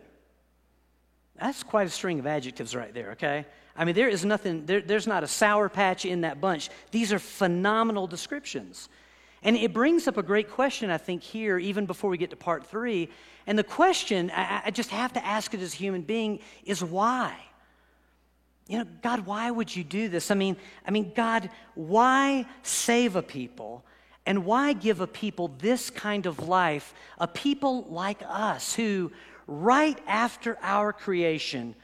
That's 1.40 1.62
quite 1.62 1.86
a 1.86 1.90
string 1.90 2.18
of 2.18 2.26
adjectives 2.26 2.76
right 2.76 2.92
there, 2.92 3.12
okay? 3.12 3.46
I 3.74 3.84
mean, 3.84 3.94
there 3.94 4.08
is 4.08 4.24
nothing, 4.24 4.66
there, 4.66 4.80
there's 4.80 5.06
not 5.06 5.24
a 5.24 5.26
sour 5.26 5.68
patch 5.68 6.04
in 6.04 6.20
that 6.20 6.40
bunch. 6.40 6.68
These 6.90 7.12
are 7.12 7.18
phenomenal 7.18 8.06
descriptions. 8.06 8.88
And 9.42 9.56
it 9.56 9.72
brings 9.72 10.06
up 10.06 10.18
a 10.18 10.22
great 10.22 10.50
question, 10.50 10.90
I 10.90 10.98
think, 10.98 11.22
here, 11.22 11.58
even 11.58 11.86
before 11.86 12.10
we 12.10 12.18
get 12.18 12.30
to 12.30 12.36
part 12.36 12.66
three. 12.66 13.08
And 13.46 13.58
the 13.58 13.64
question, 13.64 14.30
I, 14.34 14.62
I 14.66 14.70
just 14.70 14.90
have 14.90 15.14
to 15.14 15.24
ask 15.24 15.54
it 15.54 15.60
as 15.60 15.72
a 15.72 15.76
human 15.76 16.02
being, 16.02 16.40
is 16.64 16.84
why? 16.84 17.34
You 18.66 18.78
know, 18.78 18.84
God, 19.02 19.24
why 19.24 19.50
would 19.50 19.74
you 19.74 19.82
do 19.82 20.08
this? 20.08 20.30
I 20.30 20.34
mean, 20.34 20.56
I 20.86 20.90
mean, 20.90 21.12
God, 21.14 21.48
why 21.74 22.44
save 22.62 23.16
a 23.16 23.22
people? 23.22 23.82
And 24.26 24.44
why 24.44 24.74
give 24.74 25.00
a 25.00 25.06
people 25.06 25.48
this 25.58 25.88
kind 25.88 26.26
of 26.26 26.46
life, 26.46 26.92
a 27.18 27.26
people 27.26 27.84
like 27.88 28.20
us 28.28 28.74
who, 28.74 29.10
right 29.46 29.98
after 30.06 30.58
our 30.62 30.92
creation, 30.92 31.74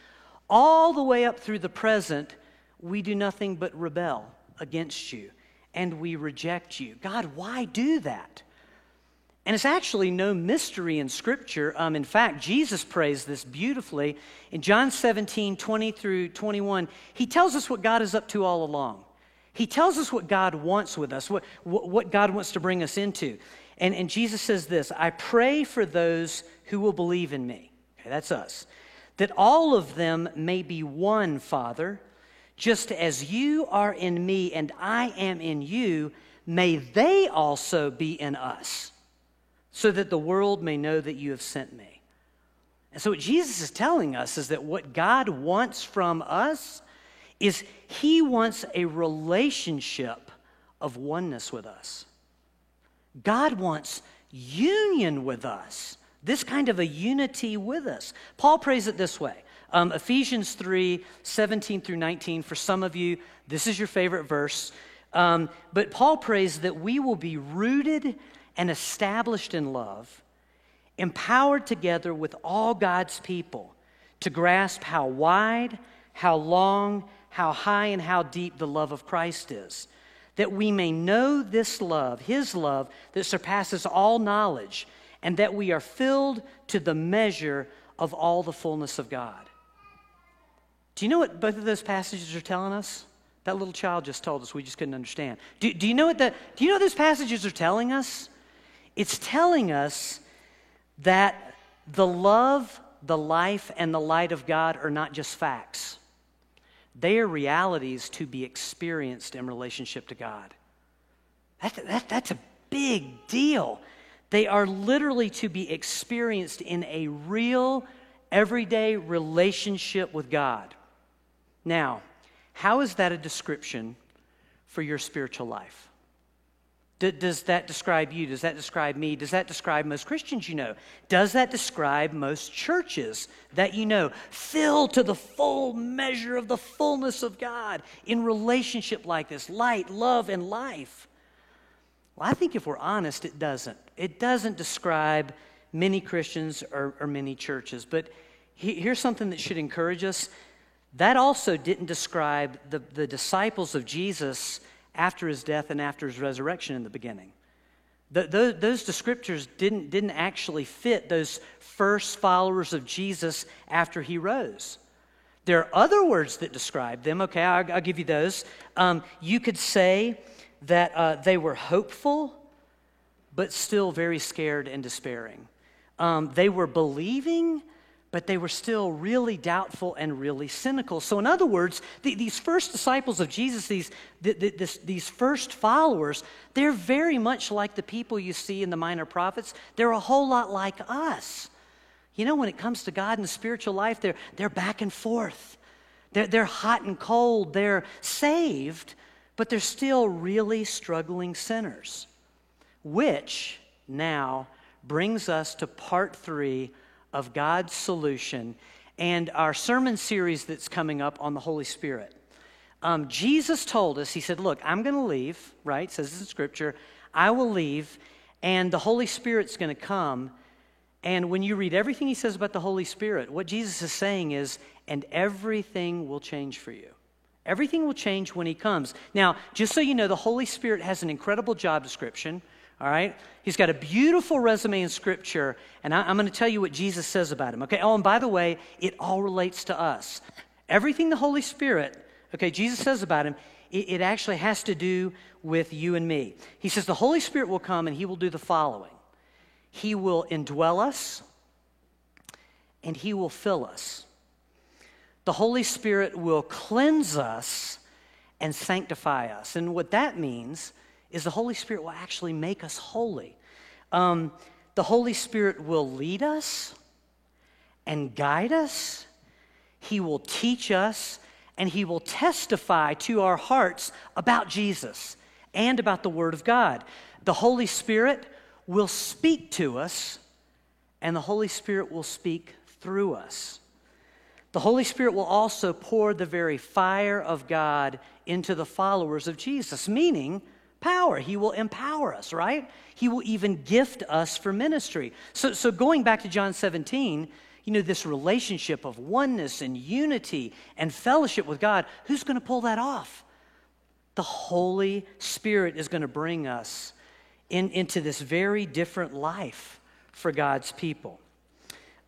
all 0.48 0.92
the 0.92 1.02
way 1.02 1.24
up 1.24 1.40
through 1.40 1.58
the 1.58 1.68
present, 1.68 2.34
we 2.80 3.02
do 3.02 3.14
nothing 3.14 3.56
but 3.56 3.74
rebel 3.78 4.24
against 4.60 5.12
you 5.12 5.30
and 5.74 6.00
we 6.00 6.16
reject 6.16 6.80
you. 6.80 6.96
God, 7.02 7.36
why 7.36 7.64
do 7.64 8.00
that? 8.00 8.42
And 9.44 9.54
it's 9.54 9.64
actually 9.64 10.10
no 10.10 10.34
mystery 10.34 10.98
in 10.98 11.08
Scripture. 11.08 11.72
Um, 11.76 11.94
in 11.94 12.02
fact, 12.02 12.42
Jesus 12.42 12.82
prays 12.82 13.24
this 13.24 13.44
beautifully. 13.44 14.16
In 14.50 14.60
John 14.60 14.90
17, 14.90 15.56
20 15.56 15.92
through 15.92 16.28
21, 16.30 16.88
he 17.14 17.26
tells 17.26 17.54
us 17.54 17.70
what 17.70 17.80
God 17.80 18.02
is 18.02 18.14
up 18.14 18.26
to 18.28 18.44
all 18.44 18.64
along. 18.64 19.04
He 19.52 19.66
tells 19.66 19.98
us 19.98 20.12
what 20.12 20.26
God 20.26 20.54
wants 20.54 20.98
with 20.98 21.12
us, 21.12 21.30
what, 21.30 21.44
what 21.62 22.10
God 22.10 22.30
wants 22.30 22.52
to 22.52 22.60
bring 22.60 22.82
us 22.82 22.98
into. 22.98 23.38
And, 23.78 23.94
and 23.94 24.08
Jesus 24.08 24.40
says 24.40 24.66
this 24.66 24.90
I 24.92 25.10
pray 25.10 25.64
for 25.64 25.86
those 25.86 26.44
who 26.66 26.80
will 26.80 26.92
believe 26.92 27.32
in 27.32 27.46
me. 27.46 27.70
Okay, 28.00 28.10
that's 28.10 28.32
us 28.32 28.66
that 29.16 29.32
all 29.36 29.74
of 29.74 29.94
them 29.94 30.28
may 30.34 30.62
be 30.62 30.82
one, 30.82 31.38
Father, 31.38 32.00
just 32.56 32.92
as 32.92 33.32
you 33.32 33.66
are 33.66 33.92
in 33.92 34.24
me 34.24 34.52
and 34.52 34.72
I 34.78 35.08
am 35.16 35.40
in 35.40 35.62
you, 35.62 36.12
may 36.46 36.76
they 36.76 37.28
also 37.28 37.90
be 37.90 38.12
in 38.12 38.36
us, 38.36 38.92
so 39.72 39.90
that 39.90 40.10
the 40.10 40.18
world 40.18 40.62
may 40.62 40.76
know 40.76 41.00
that 41.00 41.14
you 41.14 41.30
have 41.30 41.42
sent 41.42 41.74
me. 41.74 42.00
And 42.92 43.02
so, 43.02 43.10
what 43.10 43.18
Jesus 43.18 43.60
is 43.60 43.70
telling 43.70 44.16
us 44.16 44.38
is 44.38 44.48
that 44.48 44.62
what 44.62 44.94
God 44.94 45.28
wants 45.28 45.82
from 45.82 46.22
us 46.22 46.80
is 47.38 47.62
He 47.88 48.22
wants 48.22 48.64
a 48.74 48.86
relationship 48.86 50.30
of 50.80 50.96
oneness 50.96 51.52
with 51.52 51.66
us. 51.66 52.06
God 53.22 53.54
wants 53.54 54.02
union 54.30 55.24
with 55.24 55.44
us 55.44 55.96
this 56.26 56.42
kind 56.42 56.68
of 56.68 56.80
a 56.80 56.86
unity 56.86 57.56
with 57.56 57.86
us. 57.86 58.12
Paul 58.36 58.58
prays 58.58 58.88
it 58.88 58.98
this 58.98 59.18
way 59.18 59.36
um, 59.72 59.92
Ephesians 59.92 60.54
3 60.54 61.02
17 61.22 61.80
through 61.80 61.96
19. 61.96 62.42
For 62.42 62.56
some 62.56 62.82
of 62.82 62.94
you, 62.94 63.16
this 63.48 63.66
is 63.66 63.78
your 63.78 63.88
favorite 63.88 64.24
verse. 64.24 64.72
Um, 65.12 65.48
but 65.72 65.90
Paul 65.90 66.16
prays 66.16 66.60
that 66.60 66.78
we 66.78 66.98
will 66.98 67.16
be 67.16 67.36
rooted 67.36 68.16
and 68.56 68.70
established 68.70 69.54
in 69.54 69.72
love, 69.72 70.22
empowered 70.98 71.66
together 71.66 72.12
with 72.12 72.34
all 72.42 72.74
God's 72.74 73.20
people 73.20 73.74
to 74.20 74.28
grasp 74.28 74.82
how 74.82 75.06
wide, 75.06 75.78
how 76.12 76.36
long, 76.36 77.04
how 77.30 77.52
high, 77.52 77.86
and 77.86 78.02
how 78.02 78.24
deep 78.24 78.58
the 78.58 78.66
love 78.66 78.90
of 78.92 79.06
Christ 79.06 79.52
is. 79.52 79.86
That 80.36 80.52
we 80.52 80.70
may 80.70 80.92
know 80.92 81.42
this 81.42 81.80
love, 81.80 82.20
his 82.20 82.54
love, 82.54 82.88
that 83.12 83.24
surpasses 83.24 83.86
all 83.86 84.18
knowledge 84.18 84.86
and 85.22 85.36
that 85.38 85.54
we 85.54 85.72
are 85.72 85.80
filled 85.80 86.42
to 86.68 86.78
the 86.78 86.94
measure 86.94 87.68
of 87.98 88.12
all 88.12 88.42
the 88.42 88.52
fullness 88.52 88.98
of 88.98 89.08
God. 89.10 89.44
Do 90.94 91.04
you 91.04 91.08
know 91.08 91.18
what 91.18 91.40
both 91.40 91.56
of 91.56 91.64
those 91.64 91.82
passages 91.82 92.34
are 92.34 92.40
telling 92.40 92.72
us? 92.72 93.04
That 93.44 93.56
little 93.56 93.72
child 93.72 94.04
just 94.04 94.24
told 94.24 94.42
us, 94.42 94.54
we 94.54 94.62
just 94.62 94.76
couldn't 94.76 94.94
understand. 94.94 95.38
Do, 95.60 95.72
do 95.72 95.86
you 95.86 95.94
know 95.94 96.06
what 96.06 96.18
that, 96.18 96.34
do 96.56 96.64
you 96.64 96.70
know 96.70 96.76
what 96.76 96.80
those 96.80 96.94
passages 96.94 97.46
are 97.46 97.50
telling 97.50 97.92
us? 97.92 98.28
It's 98.96 99.18
telling 99.18 99.70
us 99.70 100.20
that 100.98 101.54
the 101.86 102.06
love, 102.06 102.80
the 103.02 103.16
life, 103.16 103.70
and 103.76 103.94
the 103.94 104.00
light 104.00 104.32
of 104.32 104.46
God 104.46 104.78
are 104.82 104.90
not 104.90 105.12
just 105.12 105.36
facts. 105.36 105.98
They 106.98 107.18
are 107.18 107.26
realities 107.26 108.08
to 108.10 108.26
be 108.26 108.44
experienced 108.44 109.34
in 109.34 109.46
relationship 109.46 110.08
to 110.08 110.14
God. 110.14 110.54
That, 111.62 111.74
that, 111.86 112.08
that's 112.08 112.30
a 112.30 112.38
big 112.70 113.26
deal. 113.26 113.80
They 114.30 114.46
are 114.46 114.66
literally 114.66 115.30
to 115.30 115.48
be 115.48 115.70
experienced 115.70 116.60
in 116.60 116.84
a 116.84 117.08
real, 117.08 117.84
everyday 118.32 118.96
relationship 118.96 120.12
with 120.12 120.30
God. 120.30 120.74
Now, 121.64 122.02
how 122.52 122.80
is 122.80 122.94
that 122.94 123.12
a 123.12 123.18
description 123.18 123.96
for 124.66 124.82
your 124.82 124.98
spiritual 124.98 125.46
life? 125.46 125.88
Does 126.98 127.42
that 127.42 127.66
describe 127.66 128.10
you? 128.10 128.26
Does 128.26 128.40
that 128.40 128.56
describe 128.56 128.96
me? 128.96 129.16
Does 129.16 129.30
that 129.32 129.46
describe 129.46 129.84
most 129.84 130.06
Christians 130.06 130.48
you 130.48 130.54
know? 130.54 130.74
Does 131.08 131.32
that 131.32 131.50
describe 131.50 132.12
most 132.14 132.54
churches 132.54 133.28
that 133.52 133.74
you 133.74 133.84
know? 133.84 134.10
Filled 134.30 134.94
to 134.94 135.02
the 135.02 135.14
full 135.14 135.74
measure 135.74 136.36
of 136.36 136.48
the 136.48 136.56
fullness 136.56 137.22
of 137.22 137.38
God 137.38 137.82
in 138.06 138.24
relationship 138.24 139.04
like 139.04 139.28
this 139.28 139.50
light, 139.50 139.90
love, 139.90 140.30
and 140.30 140.48
life. 140.48 141.06
Well, 142.16 142.30
I 142.30 142.32
think 142.32 142.56
if 142.56 142.66
we're 142.66 142.78
honest, 142.78 143.26
it 143.26 143.38
doesn't. 143.38 143.76
It 143.98 144.18
doesn't 144.18 144.56
describe 144.56 145.34
many 145.74 146.00
Christians 146.00 146.64
or, 146.72 146.94
or 146.98 147.06
many 147.06 147.34
churches. 147.34 147.84
But 147.84 148.08
he, 148.54 148.74
here's 148.74 148.98
something 148.98 149.28
that 149.30 149.40
should 149.40 149.58
encourage 149.58 150.02
us 150.02 150.30
that 150.94 151.18
also 151.18 151.58
didn't 151.58 151.86
describe 151.86 152.58
the, 152.70 152.78
the 152.78 153.06
disciples 153.06 153.74
of 153.74 153.84
Jesus 153.84 154.60
after 154.96 155.28
his 155.28 155.42
death 155.42 155.70
and 155.70 155.80
after 155.80 156.06
his 156.06 156.18
resurrection 156.18 156.76
in 156.76 156.82
the 156.82 156.90
beginning. 156.90 157.32
The, 158.10 158.22
those, 158.24 158.60
those 158.60 158.84
descriptors 158.84 159.48
didn't, 159.58 159.90
didn't 159.90 160.12
actually 160.12 160.64
fit 160.64 161.08
those 161.08 161.40
first 161.58 162.18
followers 162.18 162.72
of 162.72 162.84
Jesus 162.84 163.46
after 163.68 164.00
he 164.00 164.16
rose. 164.16 164.78
There 165.44 165.60
are 165.60 165.68
other 165.72 166.04
words 166.04 166.38
that 166.38 166.52
describe 166.52 167.02
them. 167.02 167.20
Okay, 167.20 167.42
I'll, 167.42 167.72
I'll 167.72 167.80
give 167.80 167.98
you 167.98 168.04
those. 168.04 168.44
Um, 168.76 169.02
you 169.20 169.40
could 169.40 169.58
say 169.58 170.20
that 170.62 170.92
uh, 170.94 171.16
they 171.16 171.36
were 171.36 171.54
hopeful, 171.54 172.34
but 173.34 173.52
still 173.52 173.92
very 173.92 174.18
scared 174.18 174.66
and 174.68 174.82
despairing. 174.82 175.46
Um, 175.98 176.30
they 176.34 176.48
were 176.48 176.66
believing, 176.66 177.62
but 178.16 178.26
they 178.26 178.38
were 178.38 178.48
still 178.48 178.92
really 178.92 179.36
doubtful 179.36 179.94
and 179.96 180.18
really 180.18 180.48
cynical. 180.48 181.00
So, 181.00 181.18
in 181.18 181.26
other 181.26 181.44
words, 181.44 181.82
the, 182.00 182.14
these 182.14 182.38
first 182.38 182.72
disciples 182.72 183.20
of 183.20 183.28
Jesus, 183.28 183.66
these, 183.66 183.90
the, 184.22 184.32
the, 184.32 184.50
this, 184.52 184.78
these 184.78 185.06
first 185.06 185.52
followers, 185.52 186.24
they're 186.54 186.72
very 186.72 187.18
much 187.18 187.50
like 187.50 187.74
the 187.74 187.82
people 187.82 188.18
you 188.18 188.32
see 188.32 188.62
in 188.62 188.70
the 188.70 188.76
minor 188.78 189.04
prophets. 189.04 189.52
They're 189.76 189.90
a 189.90 190.00
whole 190.00 190.30
lot 190.30 190.50
like 190.50 190.76
us. 190.88 191.50
You 192.14 192.24
know, 192.24 192.36
when 192.36 192.48
it 192.48 192.56
comes 192.56 192.84
to 192.84 192.90
God 192.90 193.18
and 193.18 193.22
the 193.22 193.28
spiritual 193.28 193.74
life, 193.74 194.00
they're, 194.00 194.14
they're 194.36 194.48
back 194.48 194.80
and 194.80 194.90
forth. 194.90 195.58
They're, 196.12 196.26
they're 196.26 196.46
hot 196.46 196.84
and 196.84 196.98
cold. 196.98 197.52
They're 197.52 197.84
saved, 198.00 198.94
but 199.36 199.50
they're 199.50 199.60
still 199.60 200.08
really 200.08 200.64
struggling 200.64 201.34
sinners, 201.34 202.06
which 202.82 203.60
now 203.86 204.46
brings 204.84 205.28
us 205.28 205.54
to 205.56 205.66
part 205.66 206.16
three 206.16 206.70
of 207.16 207.32
God's 207.32 207.72
solution 207.72 208.54
and 208.98 209.30
our 209.34 209.54
sermon 209.54 209.96
series 209.96 210.44
that's 210.44 210.68
coming 210.68 211.00
up 211.00 211.16
on 211.18 211.32
the 211.32 211.40
Holy 211.40 211.64
Spirit. 211.64 212.14
Um, 212.82 213.08
Jesus 213.08 213.64
told 213.64 213.98
us, 213.98 214.12
He 214.12 214.20
said, 214.20 214.38
Look, 214.38 214.60
I'm 214.62 214.82
going 214.82 214.94
to 214.94 215.00
leave, 215.00 215.54
right? 215.64 215.90
Says 215.90 216.20
in 216.20 216.26
Scripture, 216.26 216.74
I 217.14 217.30
will 217.30 217.50
leave, 217.50 217.98
and 218.42 218.70
the 218.70 218.78
Holy 218.78 219.06
Spirit's 219.06 219.56
going 219.56 219.74
to 219.74 219.80
come. 219.80 220.30
And 221.02 221.30
when 221.30 221.42
you 221.42 221.56
read 221.56 221.72
everything 221.72 222.06
He 222.06 222.14
says 222.14 222.36
about 222.36 222.52
the 222.52 222.60
Holy 222.60 222.84
Spirit, 222.84 223.30
what 223.30 223.46
Jesus 223.46 223.80
is 223.80 223.92
saying 223.92 224.32
is, 224.32 224.58
and 224.86 225.06
everything 225.10 226.06
will 226.10 226.20
change 226.20 226.58
for 226.58 226.70
you. 226.70 226.90
Everything 227.46 227.86
will 227.86 227.94
change 227.94 228.34
when 228.34 228.46
He 228.46 228.54
comes. 228.54 228.92
Now, 229.14 229.36
just 229.54 229.72
so 229.72 229.80
you 229.80 229.94
know, 229.94 230.06
the 230.06 230.16
Holy 230.16 230.46
Spirit 230.46 230.82
has 230.82 231.02
an 231.02 231.08
incredible 231.08 231.54
job 231.54 231.82
description. 231.82 232.42
All 232.80 232.88
right? 232.88 233.16
He's 233.42 233.56
got 233.56 233.70
a 233.70 233.74
beautiful 233.74 234.38
resume 234.38 234.82
in 234.82 234.88
Scripture, 234.88 235.56
and 235.82 235.94
I, 235.94 236.10
am 236.10 236.16
going 236.16 236.26
to 236.26 236.32
tell 236.32 236.48
you 236.48 236.60
what 236.60 236.72
Jesus 236.72 237.06
says 237.06 237.32
about 237.32 237.54
him. 237.54 237.62
Okay? 237.62 237.78
Oh, 237.80 237.94
and 237.94 238.04
by 238.04 238.18
the 238.18 238.28
way, 238.28 238.58
it 238.78 238.94
all 238.98 239.22
relates 239.22 239.64
to 239.64 239.78
us. 239.78 240.20
Everything 240.68 241.10
the 241.10 241.16
Holy 241.16 241.42
Spirit, 241.42 241.96
okay, 242.34 242.50
Jesus 242.50 242.78
says 242.78 243.02
about 243.02 243.24
him, 243.26 243.36
it, 243.70 243.88
it 243.88 244.00
actually 244.00 244.36
has 244.38 244.62
to 244.64 244.74
do 244.74 245.12
with 245.42 245.72
you 245.72 245.94
and 245.94 246.06
me. 246.06 246.34
He 246.58 246.68
says 246.68 246.86
the 246.86 246.94
Holy 246.94 247.20
Spirit 247.20 247.48
will 247.48 247.58
come 247.58 247.86
and 247.86 247.96
he 247.96 248.04
will 248.04 248.16
do 248.16 248.30
the 248.30 248.38
following 248.38 248.90
He 249.70 249.94
will 249.94 250.26
indwell 250.30 250.84
us, 250.84 251.22
and 252.82 252.96
he 252.96 253.14
will 253.14 253.30
fill 253.30 253.64
us 253.64 254.06
the 255.26 255.32
Holy 255.32 255.64
Spirit 255.64 256.16
will 256.16 256.42
cleanse 256.42 257.16
us 257.16 257.80
and 258.40 258.54
sanctify 258.54 259.26
us. 259.26 259.56
And 259.56 259.74
what 259.74 259.90
that 259.90 260.16
means 260.16 260.72
is 261.10 261.24
the 261.24 261.30
Holy 261.30 261.54
Spirit 261.54 261.82
will 261.82 261.90
actually 261.90 262.32
make 262.32 262.64
us 262.64 262.76
holy. 262.76 263.36
Um, 263.92 264.32
the 264.74 264.82
Holy 264.82 265.12
Spirit 265.12 265.60
will 265.60 265.90
lead 265.90 266.22
us 266.22 266.74
and 267.86 268.14
guide 268.14 268.52
us, 268.52 269.06
He 269.78 270.00
will 270.00 270.18
teach 270.18 270.70
us, 270.70 271.18
and 271.56 271.68
He 271.68 271.84
will 271.84 272.00
testify 272.00 272.94
to 272.94 273.22
our 273.22 273.36
hearts 273.36 273.92
about 274.16 274.48
Jesus 274.48 275.16
and 275.54 275.80
about 275.80 276.02
the 276.02 276.10
Word 276.10 276.34
of 276.34 276.44
God. 276.44 276.84
The 277.24 277.32
Holy 277.32 277.66
Spirit 277.66 278.26
will 278.66 278.88
speak 278.88 279.50
to 279.52 279.78
us, 279.78 280.18
and 281.00 281.14
the 281.14 281.20
Holy 281.20 281.48
Spirit 281.48 281.90
will 281.90 282.02
speak 282.02 282.54
through 282.80 283.14
us. 283.14 283.60
The 284.52 284.60
Holy 284.60 284.84
Spirit 284.84 285.12
will 285.14 285.24
also 285.24 285.72
pour 285.72 286.14
the 286.14 286.26
very 286.26 286.56
fire 286.56 287.20
of 287.20 287.46
God 287.46 287.98
into 288.26 288.54
the 288.54 288.66
followers 288.66 289.28
of 289.28 289.36
Jesus, 289.36 289.88
meaning 289.88 290.42
power. 290.86 291.18
He 291.18 291.36
will 291.36 291.50
empower 291.50 292.14
us, 292.14 292.32
right? 292.32 292.70
He 292.94 293.08
will 293.08 293.22
even 293.24 293.64
gift 293.64 294.04
us 294.08 294.36
for 294.36 294.52
ministry. 294.52 295.12
So, 295.32 295.52
so 295.52 295.72
going 295.72 296.04
back 296.04 296.22
to 296.22 296.28
John 296.28 296.52
17, 296.52 297.26
you 297.64 297.72
know, 297.72 297.82
this 297.82 298.06
relationship 298.06 298.84
of 298.84 298.96
oneness 298.96 299.62
and 299.62 299.76
unity 299.76 300.52
and 300.76 300.94
fellowship 300.94 301.44
with 301.44 301.58
God, 301.58 301.86
who's 302.04 302.22
going 302.22 302.36
to 302.36 302.46
pull 302.46 302.60
that 302.60 302.78
off? 302.78 303.24
The 304.14 304.22
Holy 304.22 305.04
Spirit 305.18 305.76
is 305.76 305.88
going 305.88 306.02
to 306.02 306.08
bring 306.08 306.46
us 306.46 306.92
in, 307.50 307.70
into 307.70 308.00
this 308.00 308.20
very 308.20 308.64
different 308.64 309.12
life 309.12 309.80
for 310.12 310.30
God's 310.30 310.70
people. 310.70 311.18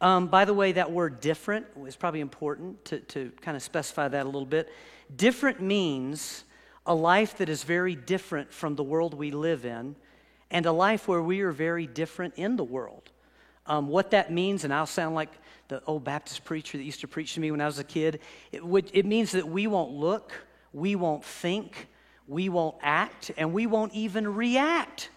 Um, 0.01 0.29
by 0.29 0.45
the 0.45 0.55
way, 0.55 0.71
that 0.71 0.93
word 0.93 1.21
different 1.21 1.67
is 1.85 1.97
probably 1.97 2.21
important 2.21 2.85
to, 2.85 3.01
to 3.01 3.33
kind 3.41 3.57
of 3.57 3.63
specify 3.65 4.07
that 4.07 4.23
a 4.23 4.29
little 4.29 4.47
bit. 4.47 4.69
Different 5.17 5.61
means 5.61 6.45
a 6.89 6.95
life 6.95 7.37
that 7.37 7.51
is 7.51 7.63
very 7.63 7.95
different 7.95 8.53
from 8.53 8.75
the 8.75 8.83
world 8.83 9.13
we 9.13 9.31
live 9.31 9.67
in, 9.67 9.95
and 10.51 10.65
a 10.65 10.73
life 10.73 11.07
where 11.07 11.23
we 11.23 11.43
are 11.43 11.53
very 11.53 11.87
different 11.87 12.35
in 12.37 12.57
the 12.57 12.65
world. 12.65 13.11
Um, 13.67 13.89
what 13.89 14.11
that 14.13 14.33
means, 14.33 14.65
and 14.65 14.73
I'll 14.73 14.87
sound 14.87 15.15
like 15.15 15.29
the 15.69 15.85
old 15.85 16.03
Baptist 16.03 16.47
preacher 16.47 16.79
that 16.79 16.85
used 16.85 17.01
to 17.01 17.09
preach 17.09 17.35
to 17.35 17.41
me 17.41 17.51
when 17.51 17.61
I 17.61 17.67
was 17.67 17.79
a 17.79 17.85
kid, 17.85 18.21
it, 18.51 18.65
would, 18.65 18.91
it 18.95 19.05
means 19.05 19.33
that 19.33 19.47
we 19.47 19.67
won't 19.67 19.93
look, 19.93 20.33
we 20.73 20.97
won't 20.97 21.23
think, 21.23 21.89
we 22.27 22.49
won't 22.49 22.77
act, 22.81 23.31
and 23.37 23.53
we 23.53 23.67
won't 23.67 23.93
even 23.93 24.35
react 24.35 25.11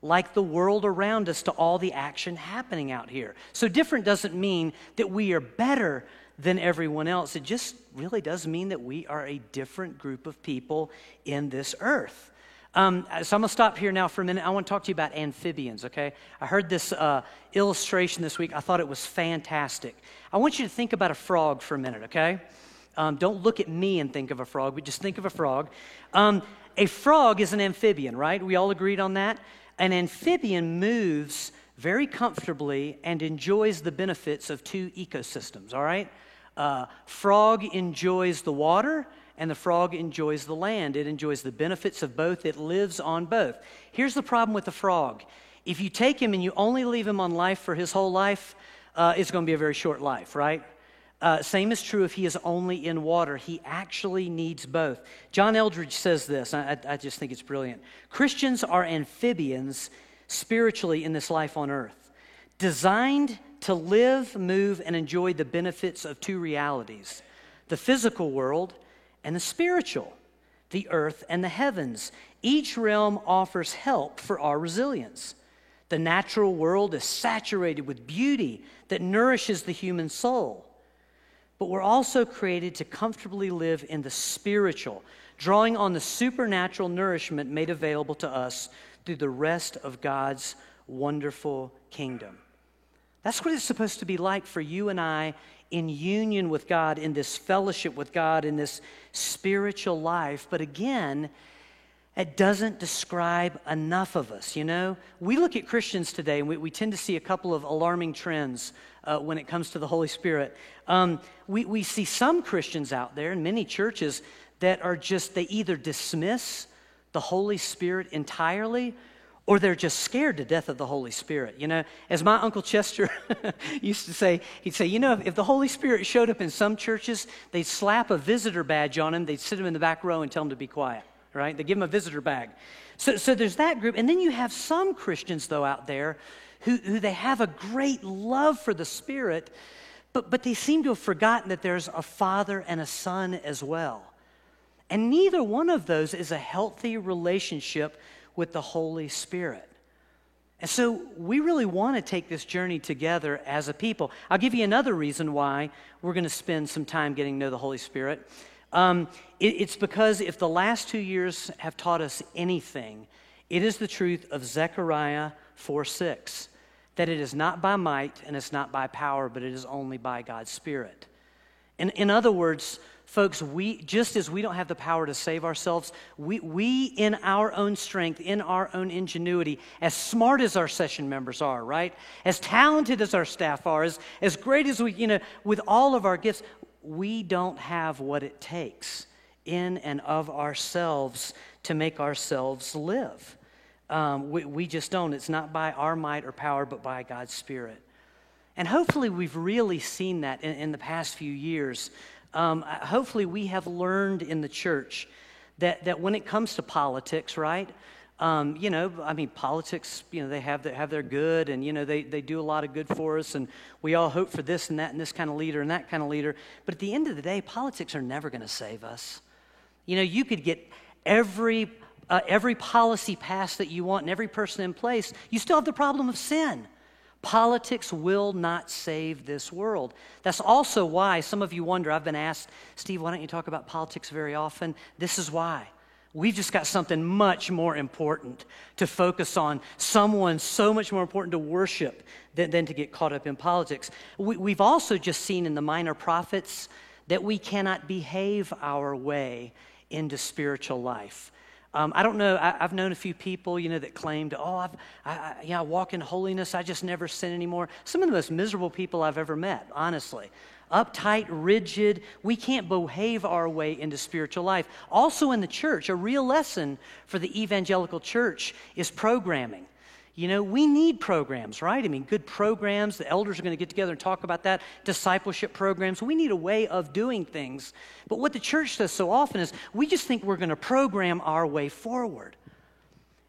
like 0.00 0.32
the 0.32 0.42
world 0.42 0.86
around 0.86 1.28
us 1.28 1.42
to 1.42 1.50
all 1.52 1.78
the 1.78 1.92
action 1.92 2.36
happening 2.36 2.90
out 2.90 3.10
here. 3.10 3.34
So, 3.52 3.68
different 3.68 4.06
doesn't 4.06 4.34
mean 4.34 4.72
that 4.96 5.10
we 5.10 5.32
are 5.32 5.40
better 5.40 6.06
than 6.38 6.58
everyone 6.58 7.08
else. 7.08 7.36
It 7.36 7.42
just 7.42 7.74
really 7.94 8.20
does 8.20 8.46
mean 8.46 8.68
that 8.68 8.80
we 8.80 9.06
are 9.06 9.26
a 9.26 9.38
different 9.52 9.98
group 9.98 10.26
of 10.26 10.40
people 10.42 10.90
in 11.24 11.48
this 11.48 11.74
earth. 11.80 12.30
Um, 12.74 13.06
so 13.22 13.34
I'm 13.34 13.40
going 13.40 13.48
to 13.48 13.52
stop 13.52 13.78
here 13.78 13.90
now 13.90 14.08
for 14.08 14.22
a 14.22 14.24
minute. 14.24 14.46
I 14.46 14.50
want 14.50 14.66
to 14.66 14.70
talk 14.70 14.84
to 14.84 14.88
you 14.88 14.94
about 14.94 15.14
amphibians, 15.14 15.84
okay? 15.86 16.12
I 16.40 16.46
heard 16.46 16.68
this 16.68 16.92
uh, 16.92 17.22
illustration 17.54 18.22
this 18.22 18.38
week. 18.38 18.52
I 18.54 18.60
thought 18.60 18.78
it 18.78 18.86
was 18.86 19.04
fantastic. 19.04 19.96
I 20.32 20.36
want 20.36 20.58
you 20.58 20.64
to 20.64 20.68
think 20.68 20.92
about 20.92 21.10
a 21.10 21.14
frog 21.14 21.62
for 21.62 21.74
a 21.74 21.78
minute, 21.78 22.04
okay? 22.04 22.40
Um, 22.96 23.16
don't 23.16 23.42
look 23.42 23.58
at 23.58 23.68
me 23.68 24.00
and 24.00 24.12
think 24.12 24.30
of 24.30 24.40
a 24.40 24.44
frog, 24.44 24.74
but 24.74 24.84
just 24.84 25.00
think 25.00 25.18
of 25.18 25.24
a 25.24 25.30
frog. 25.30 25.70
Um, 26.12 26.42
a 26.76 26.86
frog 26.86 27.40
is 27.40 27.52
an 27.52 27.60
amphibian, 27.60 28.16
right? 28.16 28.40
We 28.40 28.54
all 28.54 28.70
agreed 28.70 29.00
on 29.00 29.14
that? 29.14 29.40
An 29.78 29.92
amphibian 29.92 30.78
moves 30.78 31.52
very 31.78 32.06
comfortably 32.06 32.98
and 33.02 33.22
enjoys 33.22 33.80
the 33.80 33.92
benefits 33.92 34.50
of 34.50 34.62
two 34.62 34.90
ecosystems, 34.90 35.72
all 35.72 35.82
right? 35.82 36.10
Uh, 36.58 36.86
frog 37.06 37.64
enjoys 37.64 38.42
the 38.42 38.52
water 38.52 39.06
and 39.38 39.50
the 39.50 39.54
frog 39.54 39.94
enjoys 39.94 40.44
the 40.44 40.54
land. 40.54 40.96
It 40.96 41.06
enjoys 41.06 41.42
the 41.42 41.52
benefits 41.52 42.02
of 42.02 42.16
both, 42.16 42.44
it 42.44 42.56
lives 42.56 43.00
on 43.00 43.24
both. 43.24 43.56
Here's 43.92 44.14
the 44.14 44.22
problem 44.22 44.54
with 44.54 44.66
the 44.66 44.72
frog 44.72 45.22
if 45.64 45.82
you 45.82 45.90
take 45.90 46.20
him 46.20 46.32
and 46.32 46.42
you 46.42 46.52
only 46.56 46.86
leave 46.86 47.06
him 47.06 47.20
on 47.20 47.32
life 47.32 47.58
for 47.58 47.74
his 47.74 47.92
whole 47.92 48.10
life, 48.10 48.56
uh, 48.96 49.12
it's 49.18 49.30
going 49.30 49.44
to 49.44 49.46
be 49.46 49.52
a 49.52 49.58
very 49.58 49.74
short 49.74 50.00
life, 50.00 50.34
right? 50.34 50.62
Uh, 51.20 51.42
same 51.42 51.72
is 51.72 51.82
true 51.82 52.04
if 52.04 52.14
he 52.14 52.24
is 52.24 52.38
only 52.42 52.86
in 52.86 53.02
water. 53.02 53.36
He 53.36 53.60
actually 53.66 54.30
needs 54.30 54.64
both. 54.64 54.98
John 55.30 55.54
Eldredge 55.56 55.92
says 55.92 56.26
this, 56.26 56.54
I, 56.54 56.78
I 56.88 56.96
just 56.96 57.18
think 57.18 57.32
it's 57.32 57.42
brilliant. 57.42 57.82
Christians 58.08 58.64
are 58.64 58.82
amphibians 58.82 59.90
spiritually 60.26 61.04
in 61.04 61.12
this 61.12 61.30
life 61.30 61.58
on 61.58 61.70
earth, 61.70 62.12
designed 62.56 63.38
to 63.60 63.74
live, 63.74 64.36
move, 64.36 64.80
and 64.84 64.94
enjoy 64.94 65.32
the 65.32 65.44
benefits 65.44 66.04
of 66.04 66.20
two 66.20 66.38
realities 66.38 67.22
the 67.68 67.76
physical 67.76 68.30
world 68.30 68.72
and 69.24 69.36
the 69.36 69.40
spiritual, 69.40 70.16
the 70.70 70.88
earth 70.90 71.24
and 71.28 71.44
the 71.44 71.48
heavens. 71.48 72.12
Each 72.40 72.76
realm 72.78 73.20
offers 73.26 73.74
help 73.74 74.20
for 74.20 74.40
our 74.40 74.58
resilience. 74.58 75.34
The 75.88 75.98
natural 75.98 76.54
world 76.54 76.94
is 76.94 77.04
saturated 77.04 77.82
with 77.82 78.06
beauty 78.06 78.62
that 78.88 79.02
nourishes 79.02 79.62
the 79.62 79.72
human 79.72 80.08
soul. 80.08 80.64
But 81.58 81.68
we're 81.68 81.82
also 81.82 82.24
created 82.24 82.76
to 82.76 82.84
comfortably 82.84 83.50
live 83.50 83.84
in 83.88 84.02
the 84.02 84.10
spiritual, 84.10 85.02
drawing 85.38 85.76
on 85.76 85.92
the 85.92 86.00
supernatural 86.00 86.88
nourishment 86.88 87.50
made 87.50 87.70
available 87.70 88.14
to 88.16 88.28
us 88.28 88.68
through 89.04 89.16
the 89.16 89.30
rest 89.30 89.76
of 89.78 90.00
God's 90.00 90.54
wonderful 90.86 91.72
kingdom. 91.90 92.38
That's 93.28 93.44
what 93.44 93.52
it's 93.52 93.62
supposed 93.62 93.98
to 93.98 94.06
be 94.06 94.16
like 94.16 94.46
for 94.46 94.62
you 94.62 94.88
and 94.88 94.98
I 94.98 95.34
in 95.70 95.90
union 95.90 96.48
with 96.48 96.66
God, 96.66 96.98
in 96.98 97.12
this 97.12 97.36
fellowship 97.36 97.94
with 97.94 98.10
God, 98.10 98.46
in 98.46 98.56
this 98.56 98.80
spiritual 99.12 100.00
life. 100.00 100.46
But 100.48 100.62
again, 100.62 101.28
it 102.16 102.38
doesn't 102.38 102.78
describe 102.78 103.60
enough 103.68 104.16
of 104.16 104.32
us, 104.32 104.56
you 104.56 104.64
know? 104.64 104.96
We 105.20 105.36
look 105.36 105.56
at 105.56 105.66
Christians 105.66 106.10
today 106.10 106.38
and 106.38 106.48
we, 106.48 106.56
we 106.56 106.70
tend 106.70 106.92
to 106.92 106.96
see 106.96 107.16
a 107.16 107.20
couple 107.20 107.52
of 107.52 107.64
alarming 107.64 108.14
trends 108.14 108.72
uh, 109.04 109.18
when 109.18 109.36
it 109.36 109.46
comes 109.46 109.72
to 109.72 109.78
the 109.78 109.88
Holy 109.88 110.08
Spirit. 110.08 110.56
Um, 110.86 111.20
we, 111.46 111.66
we 111.66 111.82
see 111.82 112.06
some 112.06 112.42
Christians 112.42 112.94
out 112.94 113.14
there 113.14 113.32
in 113.32 113.42
many 113.42 113.66
churches 113.66 114.22
that 114.60 114.82
are 114.82 114.96
just, 114.96 115.34
they 115.34 115.42
either 115.42 115.76
dismiss 115.76 116.66
the 117.12 117.20
Holy 117.20 117.58
Spirit 117.58 118.06
entirely 118.10 118.94
or 119.48 119.58
they're 119.58 119.74
just 119.74 120.00
scared 120.00 120.36
to 120.36 120.44
death 120.44 120.68
of 120.68 120.76
the 120.76 120.84
Holy 120.84 121.10
Spirit. 121.10 121.54
You 121.56 121.68
know, 121.68 121.82
as 122.10 122.22
my 122.22 122.36
Uncle 122.36 122.60
Chester 122.60 123.08
used 123.80 124.04
to 124.04 124.12
say, 124.12 124.42
he'd 124.60 124.74
say, 124.74 124.84
you 124.84 124.98
know, 124.98 125.18
if, 125.24 125.34
the 125.34 125.42
Holy 125.42 125.68
Spirit 125.68 126.04
showed 126.04 126.28
up 126.28 126.42
in 126.42 126.50
some 126.50 126.76
churches, 126.76 127.26
they'd 127.50 127.62
slap 127.62 128.10
a 128.10 128.18
visitor 128.18 128.62
badge 128.62 128.98
on 128.98 129.14
him, 129.14 129.24
they'd 129.24 129.40
sit 129.40 129.58
him 129.58 129.64
in 129.64 129.72
the 129.72 129.78
back 129.78 130.04
row 130.04 130.20
and 130.20 130.30
tell 130.30 130.42
him 130.42 130.50
to 130.50 130.56
be 130.56 130.66
quiet, 130.66 131.02
right? 131.32 131.56
They 131.56 131.64
give 131.64 131.78
him 131.78 131.82
a 131.82 131.86
visitor 131.86 132.20
bag. 132.20 132.50
So, 132.98 133.16
so 133.16 133.34
there's 133.34 133.56
that 133.56 133.80
group. 133.80 133.94
And 133.96 134.06
then 134.06 134.20
you 134.20 134.30
have 134.30 134.52
some 134.52 134.92
Christians, 134.92 135.46
though, 135.46 135.64
out 135.64 135.86
there 135.86 136.18
who, 136.60 136.76
who 136.76 137.00
they 137.00 137.14
have 137.14 137.40
a 137.40 137.46
great 137.46 138.04
love 138.04 138.60
for 138.60 138.74
the 138.74 138.84
Spirit, 138.84 139.48
but, 140.12 140.28
but 140.30 140.42
they 140.42 140.52
seem 140.52 140.82
to 140.82 140.90
have 140.90 140.98
forgotten 140.98 141.48
that 141.48 141.62
there's 141.62 141.88
a 141.88 142.02
Father 142.02 142.66
and 142.68 142.82
a 142.82 142.86
Son 142.86 143.32
as 143.32 143.62
well. 143.62 144.02
And 144.90 145.08
neither 145.08 145.42
one 145.42 145.70
of 145.70 145.86
those 145.86 146.12
is 146.12 146.32
a 146.32 146.38
healthy 146.38 146.98
relationship 146.98 147.98
with 148.38 148.52
the 148.52 148.60
Holy 148.60 149.08
Spirit. 149.08 149.68
And 150.60 150.70
so 150.70 151.02
we 151.16 151.40
really 151.40 151.66
want 151.66 151.96
to 151.96 152.02
take 152.02 152.28
this 152.28 152.44
journey 152.44 152.78
together 152.78 153.40
as 153.44 153.66
a 153.66 153.74
people. 153.74 154.12
I'll 154.30 154.38
give 154.38 154.54
you 154.54 154.62
another 154.62 154.94
reason 154.94 155.32
why 155.32 155.70
we're 156.02 156.12
going 156.12 156.22
to 156.22 156.30
spend 156.30 156.70
some 156.70 156.84
time 156.84 157.14
getting 157.14 157.34
to 157.34 157.38
know 157.46 157.50
the 157.50 157.58
Holy 157.58 157.78
Spirit. 157.78 158.30
Um, 158.72 159.08
it, 159.40 159.56
it's 159.58 159.74
because 159.74 160.20
if 160.20 160.38
the 160.38 160.48
last 160.48 160.88
two 160.88 161.00
years 161.00 161.50
have 161.58 161.76
taught 161.76 162.00
us 162.00 162.22
anything, 162.36 163.08
it 163.50 163.64
is 163.64 163.78
the 163.78 163.88
truth 163.88 164.30
of 164.30 164.44
Zechariah 164.44 165.32
4 165.56 165.84
6 165.84 166.48
that 166.94 167.08
it 167.08 167.18
is 167.18 167.34
not 167.34 167.60
by 167.60 167.74
might 167.74 168.22
and 168.24 168.36
it's 168.36 168.52
not 168.52 168.70
by 168.70 168.86
power, 168.86 169.28
but 169.28 169.42
it 169.42 169.52
is 169.52 169.64
only 169.64 169.98
by 169.98 170.22
God's 170.22 170.50
Spirit. 170.50 171.06
In, 171.76 171.90
in 171.90 172.08
other 172.08 172.30
words, 172.30 172.78
Folks, 173.08 173.40
we, 173.40 173.78
just 173.78 174.16
as 174.16 174.30
we 174.30 174.42
don't 174.42 174.56
have 174.56 174.68
the 174.68 174.74
power 174.74 175.06
to 175.06 175.14
save 175.14 175.42
ourselves, 175.42 175.92
we, 176.18 176.40
we, 176.40 176.84
in 176.84 177.14
our 177.22 177.54
own 177.54 177.74
strength, 177.74 178.20
in 178.20 178.42
our 178.42 178.68
own 178.74 178.90
ingenuity, 178.90 179.60
as 179.80 179.94
smart 179.94 180.42
as 180.42 180.56
our 180.56 180.68
session 180.68 181.08
members 181.08 181.40
are, 181.40 181.64
right? 181.64 181.94
As 182.26 182.38
talented 182.38 183.00
as 183.00 183.14
our 183.14 183.24
staff 183.24 183.66
are, 183.66 183.82
as, 183.82 183.98
as 184.20 184.36
great 184.36 184.66
as 184.66 184.82
we, 184.82 184.92
you 184.92 185.06
know, 185.06 185.20
with 185.42 185.58
all 185.66 185.94
of 185.94 186.04
our 186.04 186.18
gifts, 186.18 186.42
we 186.82 187.22
don't 187.22 187.58
have 187.58 187.98
what 187.98 188.22
it 188.22 188.42
takes 188.42 189.06
in 189.46 189.78
and 189.78 190.02
of 190.02 190.28
ourselves 190.28 191.32
to 191.62 191.72
make 191.72 192.00
ourselves 192.00 192.74
live. 192.74 193.38
Um, 193.88 194.30
we, 194.30 194.44
we 194.44 194.66
just 194.66 194.90
don't. 194.90 195.14
It's 195.14 195.30
not 195.30 195.50
by 195.50 195.72
our 195.72 195.96
might 195.96 196.26
or 196.26 196.32
power, 196.32 196.66
but 196.66 196.82
by 196.82 197.04
God's 197.04 197.32
Spirit. 197.32 197.80
And 198.54 198.68
hopefully, 198.68 199.08
we've 199.08 199.36
really 199.36 199.78
seen 199.78 200.20
that 200.22 200.44
in, 200.44 200.56
in 200.56 200.72
the 200.72 200.78
past 200.78 201.14
few 201.14 201.32
years 201.32 201.90
um, 202.34 202.62
hopefully, 202.62 203.26
we 203.26 203.46
have 203.46 203.66
learned 203.66 204.22
in 204.22 204.40
the 204.40 204.48
church 204.48 205.08
that, 205.58 205.84
that 205.84 206.00
when 206.00 206.14
it 206.14 206.26
comes 206.26 206.54
to 206.54 206.62
politics, 206.62 207.36
right? 207.36 207.68
Um, 208.20 208.56
you 208.56 208.70
know, 208.70 208.90
I 209.02 209.12
mean, 209.12 209.28
politics, 209.28 210.02
you 210.10 210.22
know, 210.22 210.28
they 210.28 210.40
have 210.40 210.64
their, 210.64 210.74
have 210.74 210.90
their 210.90 211.04
good 211.04 211.48
and, 211.48 211.64
you 211.64 211.72
know, 211.72 211.84
they, 211.84 212.02
they 212.02 212.20
do 212.20 212.40
a 212.40 212.42
lot 212.42 212.64
of 212.64 212.74
good 212.74 212.88
for 212.88 213.16
us 213.16 213.36
and 213.36 213.46
we 213.80 213.94
all 213.94 214.08
hope 214.08 214.30
for 214.30 214.42
this 214.42 214.70
and 214.70 214.80
that 214.80 214.90
and 214.90 215.00
this 215.00 215.12
kind 215.12 215.30
of 215.30 215.36
leader 215.36 215.60
and 215.60 215.70
that 215.70 215.88
kind 215.88 216.02
of 216.02 216.08
leader. 216.08 216.34
But 216.64 216.74
at 216.74 216.80
the 216.80 216.92
end 216.94 217.06
of 217.06 217.14
the 217.14 217.22
day, 217.22 217.40
politics 217.40 217.94
are 217.94 218.02
never 218.02 218.28
going 218.28 218.40
to 218.40 218.48
save 218.48 218.82
us. 218.82 219.20
You 219.86 219.94
know, 219.94 220.02
you 220.02 220.24
could 220.24 220.42
get 220.42 220.68
every, 221.06 221.70
uh, 222.10 222.20
every 222.26 222.56
policy 222.56 223.14
passed 223.14 223.58
that 223.58 223.70
you 223.70 223.84
want 223.84 224.02
and 224.02 224.10
every 224.10 224.28
person 224.28 224.64
in 224.64 224.74
place, 224.74 225.12
you 225.30 225.38
still 225.38 225.56
have 225.56 225.64
the 225.64 225.72
problem 225.72 226.08
of 226.08 226.18
sin. 226.18 226.66
Politics 227.22 227.92
will 227.92 228.32
not 228.32 228.70
save 228.70 229.26
this 229.26 229.52
world. 229.52 229.92
That's 230.22 230.40
also 230.40 230.84
why 230.84 231.20
some 231.20 231.42
of 231.42 231.52
you 231.52 231.64
wonder. 231.64 231.90
I've 231.90 232.04
been 232.04 232.14
asked, 232.14 232.48
Steve, 232.76 233.02
why 233.02 233.10
don't 233.10 233.20
you 233.20 233.26
talk 233.26 233.48
about 233.48 233.66
politics 233.66 234.10
very 234.10 234.34
often? 234.34 234.74
This 234.98 235.18
is 235.18 235.30
why. 235.30 235.68
We've 236.14 236.34
just 236.34 236.52
got 236.52 236.66
something 236.66 237.04
much 237.04 237.50
more 237.50 237.76
important 237.76 238.44
to 238.76 238.86
focus 238.86 239.36
on, 239.36 239.60
someone 239.76 240.38
so 240.38 240.72
much 240.72 240.90
more 240.90 241.02
important 241.02 241.32
to 241.32 241.38
worship 241.38 242.02
than, 242.34 242.50
than 242.50 242.66
to 242.66 242.74
get 242.74 242.92
caught 242.92 243.12
up 243.12 243.26
in 243.26 243.36
politics. 243.36 243.90
We, 244.16 244.52
have 244.52 244.60
also 244.60 244.96
just 244.96 245.22
seen 245.22 245.44
in 245.44 245.54
the 245.54 245.62
minor 245.62 245.94
prophets 245.94 246.68
that 247.08 247.22
we 247.22 247.36
cannot 247.38 247.86
behave 247.86 248.52
our 248.62 248.96
way 248.96 249.52
into 249.90 250.16
spiritual 250.16 250.82
life. 250.82 251.30
Um, 251.74 251.92
I 251.94 252.02
don't 252.02 252.16
know. 252.16 252.36
I, 252.36 252.56
have 252.60 252.72
known 252.72 252.92
a 252.92 252.96
few 252.96 253.12
people, 253.12 253.58
you 253.58 253.68
know, 253.68 253.78
that 253.78 253.94
claimed, 253.94 254.34
"Oh, 254.38 254.56
I've, 254.56 254.74
I, 255.04 255.34
I, 255.46 255.52
I 255.52 255.60
walk 255.62 255.92
in 255.92 256.00
holiness. 256.00 256.54
I 256.54 256.62
just 256.62 256.82
never 256.82 257.06
sin 257.06 257.32
anymore." 257.32 257.68
Some 257.84 258.02
of 258.02 258.08
the 258.08 258.14
most 258.14 258.30
miserable 258.30 258.70
people 258.70 259.02
I've 259.02 259.18
ever 259.18 259.36
met, 259.36 259.68
honestly 259.72 260.30
uptight, 260.70 261.26
rigid. 261.28 262.02
We 262.22 262.36
can't 262.36 262.68
behave 262.68 263.24
our 263.24 263.48
way 263.48 263.78
into 263.78 263.96
spiritual 263.96 264.44
life. 264.44 264.66
Also, 264.90 265.32
in 265.32 265.40
the 265.40 265.46
church, 265.46 265.88
a 265.88 265.94
real 265.94 266.24
lesson 266.24 266.78
for 267.06 267.18
the 267.18 267.40
evangelical 267.40 268.00
church 268.00 268.54
is 268.76 268.90
programming. 268.90 269.66
You 270.18 270.26
know, 270.26 270.42
we 270.42 270.66
need 270.66 270.98
programs, 270.98 271.62
right? 271.62 271.84
I 271.84 271.86
mean, 271.86 272.02
good 272.02 272.26
programs. 272.26 272.96
The 272.96 273.08
elders 273.08 273.38
are 273.38 273.42
going 273.42 273.52
to 273.52 273.56
get 273.56 273.68
together 273.68 273.92
and 273.92 274.00
talk 274.00 274.24
about 274.24 274.42
that. 274.42 274.62
Discipleship 274.82 275.52
programs. 275.52 276.02
We 276.02 276.16
need 276.16 276.32
a 276.32 276.36
way 276.36 276.66
of 276.66 276.92
doing 276.92 277.24
things. 277.24 277.72
But 278.08 278.18
what 278.18 278.32
the 278.32 278.40
church 278.40 278.78
does 278.78 278.90
so 278.90 279.12
often 279.12 279.40
is 279.40 279.52
we 279.72 279.86
just 279.86 280.08
think 280.08 280.24
we're 280.24 280.36
going 280.36 280.48
to 280.48 280.56
program 280.56 281.20
our 281.20 281.46
way 281.46 281.68
forward. 281.68 282.34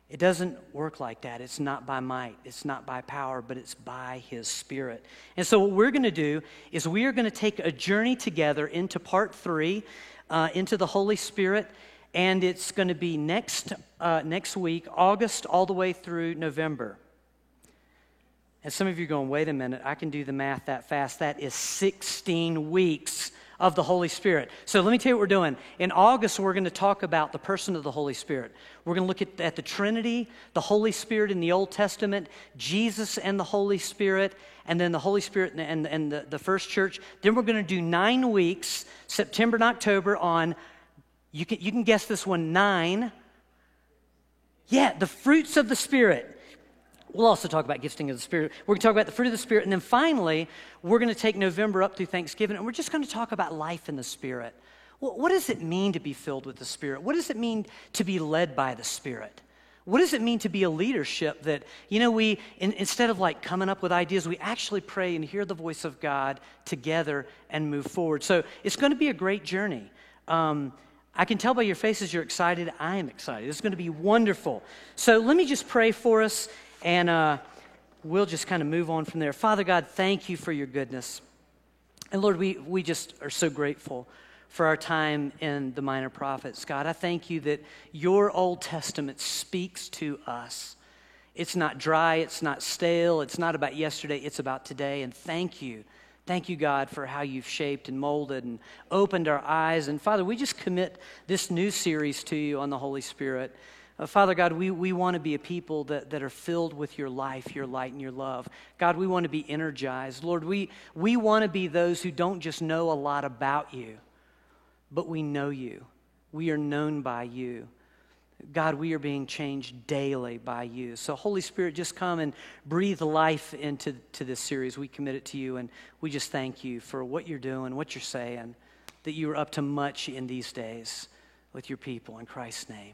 It 0.10 0.18
doesn't 0.18 0.58
work 0.74 1.00
like 1.00 1.22
that. 1.22 1.42
It's 1.42 1.60
not 1.60 1.86
by 1.86 2.00
might, 2.00 2.38
it's 2.44 2.66
not 2.66 2.88
by 2.88 3.02
power, 3.02 3.44
but 3.44 3.56
it's 3.56 3.76
by 3.76 4.24
His 4.28 4.48
Spirit. 4.48 5.06
And 5.38 5.46
so, 5.46 5.60
what 5.60 5.70
we're 5.70 5.92
going 5.92 6.02
to 6.02 6.10
do 6.10 6.42
is 6.72 6.88
we 6.88 7.06
are 7.06 7.12
going 7.12 7.30
to 7.30 7.30
take 7.30 7.60
a 7.60 7.72
journey 7.72 8.16
together 8.16 8.66
into 8.66 9.00
part 9.00 9.36
three, 9.36 9.84
uh, 10.32 10.50
into 10.56 10.76
the 10.76 10.88
Holy 10.88 11.18
Spirit, 11.18 11.70
and 12.14 12.44
it's 12.44 12.72
going 12.72 12.88
to 12.88 12.96
be 12.96 13.18
next, 13.18 13.74
uh, 14.00 14.22
next 14.26 14.58
week, 14.58 14.88
August, 14.96 15.46
all 15.46 15.66
the 15.66 15.74
way 15.74 15.94
through 15.94 16.36
November. 16.36 16.98
And 18.64 18.74
some 18.74 18.88
of 18.88 19.00
you 19.00 19.06
are 19.06 19.08
going, 19.08 19.30
wait 19.30 19.48
a 19.48 19.54
minute, 19.54 19.82
I 19.86 19.96
can 19.96 20.10
do 20.10 20.24
the 20.24 20.34
math 20.34 20.66
that 20.66 20.90
fast. 20.90 21.20
That 21.20 21.40
is 21.40 21.54
16 21.54 22.72
weeks 22.72 23.32
of 23.60 23.76
the 23.76 23.84
Holy 23.84 24.08
Spirit. 24.08 24.50
So 24.66 24.82
let 24.82 24.92
me 24.92 24.98
tell 24.98 25.12
you 25.12 25.16
what 25.16 25.22
we're 25.22 25.28
doing. 25.28 25.58
In 25.80 25.92
August, 25.92 26.40
we're 26.40 26.54
going 26.54 26.64
to 26.64 26.70
talk 26.70 27.04
about 27.04 27.32
the 27.32 27.40
person 27.40 27.76
of 27.76 27.84
the 27.84 27.92
Holy 27.92 28.14
Spirit. 28.14 28.54
We're 28.86 28.96
going 28.96 29.04
to 29.04 29.08
look 29.08 29.22
at, 29.22 29.40
at 29.40 29.56
the 29.56 29.62
Trinity, 29.62 30.30
the 30.54 30.62
Holy 30.62 30.92
Spirit 30.92 31.32
in 31.32 31.40
the 31.40 31.52
Old 31.52 31.72
Testament, 31.72 32.28
Jesus 32.58 33.18
and 33.18 33.40
the 33.40 33.44
Holy 33.44 33.78
Spirit, 33.78 34.34
and 34.66 34.80
then 34.80 34.92
the 34.92 35.00
Holy 35.00 35.22
Spirit 35.22 35.54
and, 35.54 35.62
and, 35.62 35.88
and 35.88 36.12
the, 36.12 36.26
the 36.30 36.40
first 36.40 36.70
church. 36.70 37.00
Then 37.22 37.36
we're 37.36 37.44
going 37.44 37.64
to 37.64 37.68
do 37.68 37.82
nine 37.82 38.32
weeks, 38.32 38.86
September 39.08 39.56
and 39.58 39.64
October, 39.64 40.16
on, 40.16 40.56
you 41.32 41.46
can, 41.46 41.60
you 41.62 41.72
can 41.72 41.84
guess 41.84 42.06
this 42.06 42.26
one, 42.26 42.54
nine. 42.54 43.12
Yeah, 44.68 44.94
the 44.98 45.08
fruits 45.08 45.58
of 45.58 45.70
the 45.70 45.76
Spirit. 45.76 46.40
We'll 47.12 47.28
also 47.28 47.48
talk 47.48 47.66
about 47.66 47.82
gifting 47.82 48.10
of 48.10 48.18
the 48.18 48.22
Spirit. 48.22 48.52
We're 48.68 48.76
going 48.76 48.82
to 48.82 48.88
talk 48.88 48.92
about 48.92 49.08
the 49.08 49.12
fruit 49.12 49.26
of 49.28 49.32
the 49.32 49.38
Spirit. 49.38 49.64
And 49.64 49.72
then 49.72 49.80
finally, 49.80 50.48
we're 50.84 51.00
going 51.00 51.10
to 51.10 51.20
take 51.20 51.36
November 51.36 51.82
up 51.82 51.98
through 51.98 52.06
Thanksgiving, 52.06 52.56
and 52.56 52.66
we're 52.66 52.72
just 52.72 52.92
going 52.92 53.04
to 53.04 53.10
talk 53.10 53.32
about 53.32 53.54
life 53.54 53.90
in 53.90 53.96
the 53.96 54.04
Spirit. 54.04 54.54
Well, 55.00 55.18
what 55.18 55.30
does 55.30 55.50
it 55.50 55.62
mean 55.62 55.94
to 55.94 56.00
be 56.00 56.14
filled 56.14 56.46
with 56.46 56.58
the 56.58 56.66
Spirit? 56.66 57.02
What 57.02 57.16
does 57.16 57.30
it 57.30 57.38
mean 57.38 57.66
to 57.94 58.04
be 58.04 58.20
led 58.20 58.56
by 58.56 58.76
the 58.76 58.84
Spirit? 58.84 59.42
What 59.86 60.00
does 60.00 60.14
it 60.14 60.22
mean 60.22 60.38
to 60.40 60.50
be 60.50 60.64
a 60.64 60.70
leadership 60.70 61.42
that, 61.44 61.64
you 61.88 62.00
know, 62.00 62.12
we, 62.12 62.38
in, 62.60 62.74
instead 62.74 63.10
of 63.10 63.18
like 63.18 63.42
coming 63.42 63.70
up 63.70 63.82
with 63.82 63.92
ideas, 63.92 64.28
we 64.28 64.38
actually 64.38 64.82
pray 64.82 65.16
and 65.16 65.26
hear 65.26 65.46
the 65.46 65.56
voice 65.56 65.84
of 65.86 66.00
God 66.00 66.40
together 66.66 67.26
and 67.50 67.72
move 67.72 67.88
forward? 67.88 68.22
So 68.22 68.44
it's 68.64 68.76
going 68.76 68.92
to 68.92 68.98
be 68.98 69.10
a 69.10 69.14
great 69.14 69.44
journey. 69.44 69.90
Um, 70.28 70.74
I 71.16 71.26
can 71.26 71.38
tell 71.38 71.54
by 71.54 71.64
your 71.64 71.76
faces 71.76 72.14
you're 72.14 72.24
excited. 72.24 72.72
I 72.80 72.98
am 72.98 73.10
excited. 73.10 73.50
It's 73.50 73.62
going 73.62 73.72
to 73.72 73.78
be 73.78 73.90
wonderful. 73.90 74.64
So 74.96 75.18
let 75.20 75.36
me 75.36 75.46
just 75.46 75.68
pray 75.68 75.92
for 75.92 76.22
us 76.22 76.48
and 76.82 77.10
uh, 77.10 77.38
we'll 78.04 78.26
just 78.26 78.48
kind 78.48 78.62
of 78.62 78.68
move 78.68 78.90
on 78.90 79.06
from 79.06 79.20
there. 79.20 79.34
Father 79.34 79.64
God, 79.64 79.88
thank 79.88 80.30
you 80.30 80.38
for 80.38 80.52
your 80.52 80.68
goodness. 80.68 81.22
And 82.12 82.22
Lord, 82.22 82.38
we, 82.38 82.58
we 82.58 82.84
just 82.84 83.16
are 83.22 83.30
so 83.30 83.50
grateful 83.50 84.08
for 84.48 84.66
our 84.66 84.78
time 84.78 85.32
in 85.42 85.74
the 85.76 85.82
minor 85.82 86.10
prophets. 86.10 86.66
God, 86.66 86.88
I 86.88 86.94
thank 86.94 87.30
you 87.30 87.40
that 87.42 87.64
your 87.92 88.32
Old 88.32 88.62
Testament 88.62 89.20
speaks 89.20 89.90
to 89.90 90.20
us. 90.26 90.76
It's 91.36 91.56
not 91.56 91.78
dry, 91.78 92.16
it's 92.16 92.42
not 92.42 92.64
stale, 92.64 93.22
it's 93.22 93.38
not 93.38 93.56
about 93.56 93.76
yesterday, 93.76 94.18
it's 94.18 94.40
about 94.40 94.66
today. 94.66 95.04
And 95.04 95.14
thank 95.14 95.62
you. 95.62 95.84
Thank 96.30 96.48
you, 96.48 96.58
God, 96.58 96.92
for 96.92 97.08
how 97.08 97.22
you've 97.22 97.48
shaped 97.48 97.90
and 97.90 98.00
molded 98.00 98.44
and 98.44 98.60
opened 98.92 99.28
our 99.28 99.42
eyes. 99.44 99.88
And 99.88 100.00
Father, 100.00 100.24
we 100.24 100.36
just 100.36 100.60
commit 100.60 101.00
this 101.26 101.50
new 101.50 101.72
series 101.72 102.24
to 102.26 102.36
you 102.36 102.60
on 102.60 102.70
the 102.70 102.78
Holy 102.78 103.02
Spirit. 103.02 103.56
Uh, 103.98 104.06
Father 104.06 104.36
God, 104.36 104.52
we, 104.52 104.70
we 104.70 104.94
want 104.94 105.16
to 105.16 105.20
be 105.20 105.34
a 105.34 105.40
people 105.40 105.86
that, 105.86 106.12
that 106.12 106.22
are 106.22 106.30
filled 106.30 106.76
with 106.76 107.00
your 107.00 107.10
life, 107.10 107.56
your 107.56 107.66
light, 107.66 107.94
and 107.94 108.00
your 108.00 108.12
love. 108.12 108.48
God, 108.78 108.96
we 108.96 109.08
want 109.08 109.24
to 109.24 109.30
be 109.30 109.44
energized. 109.50 110.24
Lord, 110.24 110.44
we, 110.44 110.70
we 110.94 111.18
want 111.18 111.42
to 111.42 111.50
be 111.50 111.66
those 111.66 112.04
who 112.04 112.12
don't 112.12 112.42
just 112.42 112.62
know 112.62 112.92
a 112.92 112.94
lot 112.94 113.26
about 113.26 113.74
you, 113.74 113.98
but 114.92 115.08
we 115.08 115.24
know 115.24 115.50
you. 115.50 115.84
We 116.32 116.52
are 116.52 116.60
known 116.60 117.02
by 117.02 117.24
you. 117.24 117.68
God, 118.54 118.76
we 118.76 118.94
are 118.94 119.00
being 119.00 119.28
changed 119.28 119.86
daily 119.86 120.38
by 120.38 120.64
you. 120.64 120.96
So, 120.96 121.16
Holy 121.16 121.42
Spirit, 121.42 121.76
just 121.76 121.96
come 121.96 122.20
and 122.20 122.34
breathe 122.66 123.02
life 123.02 123.54
into 123.54 123.94
to 124.14 124.24
this 124.24 124.40
series. 124.40 124.78
We 124.78 124.88
commit 124.88 125.16
it 125.16 125.26
to 125.26 125.38
you, 125.38 125.58
and 125.58 125.70
we 126.02 126.10
just 126.10 126.32
thank 126.32 126.64
you 126.64 126.80
for 126.80 127.04
what 127.04 127.28
you're 127.28 127.38
doing, 127.38 127.76
what 127.76 127.96
you're 127.96 128.02
saying, 128.02 128.56
that 129.04 129.12
you 129.12 129.30
are 129.32 129.36
up 129.36 129.52
to 129.52 129.62
much 129.62 130.10
in 130.10 130.26
these 130.28 130.52
days 130.52 131.10
with 131.54 131.70
your 131.70 131.78
people. 131.78 132.18
In 132.20 132.26
Christ's 132.26 132.70
name. 132.70 132.94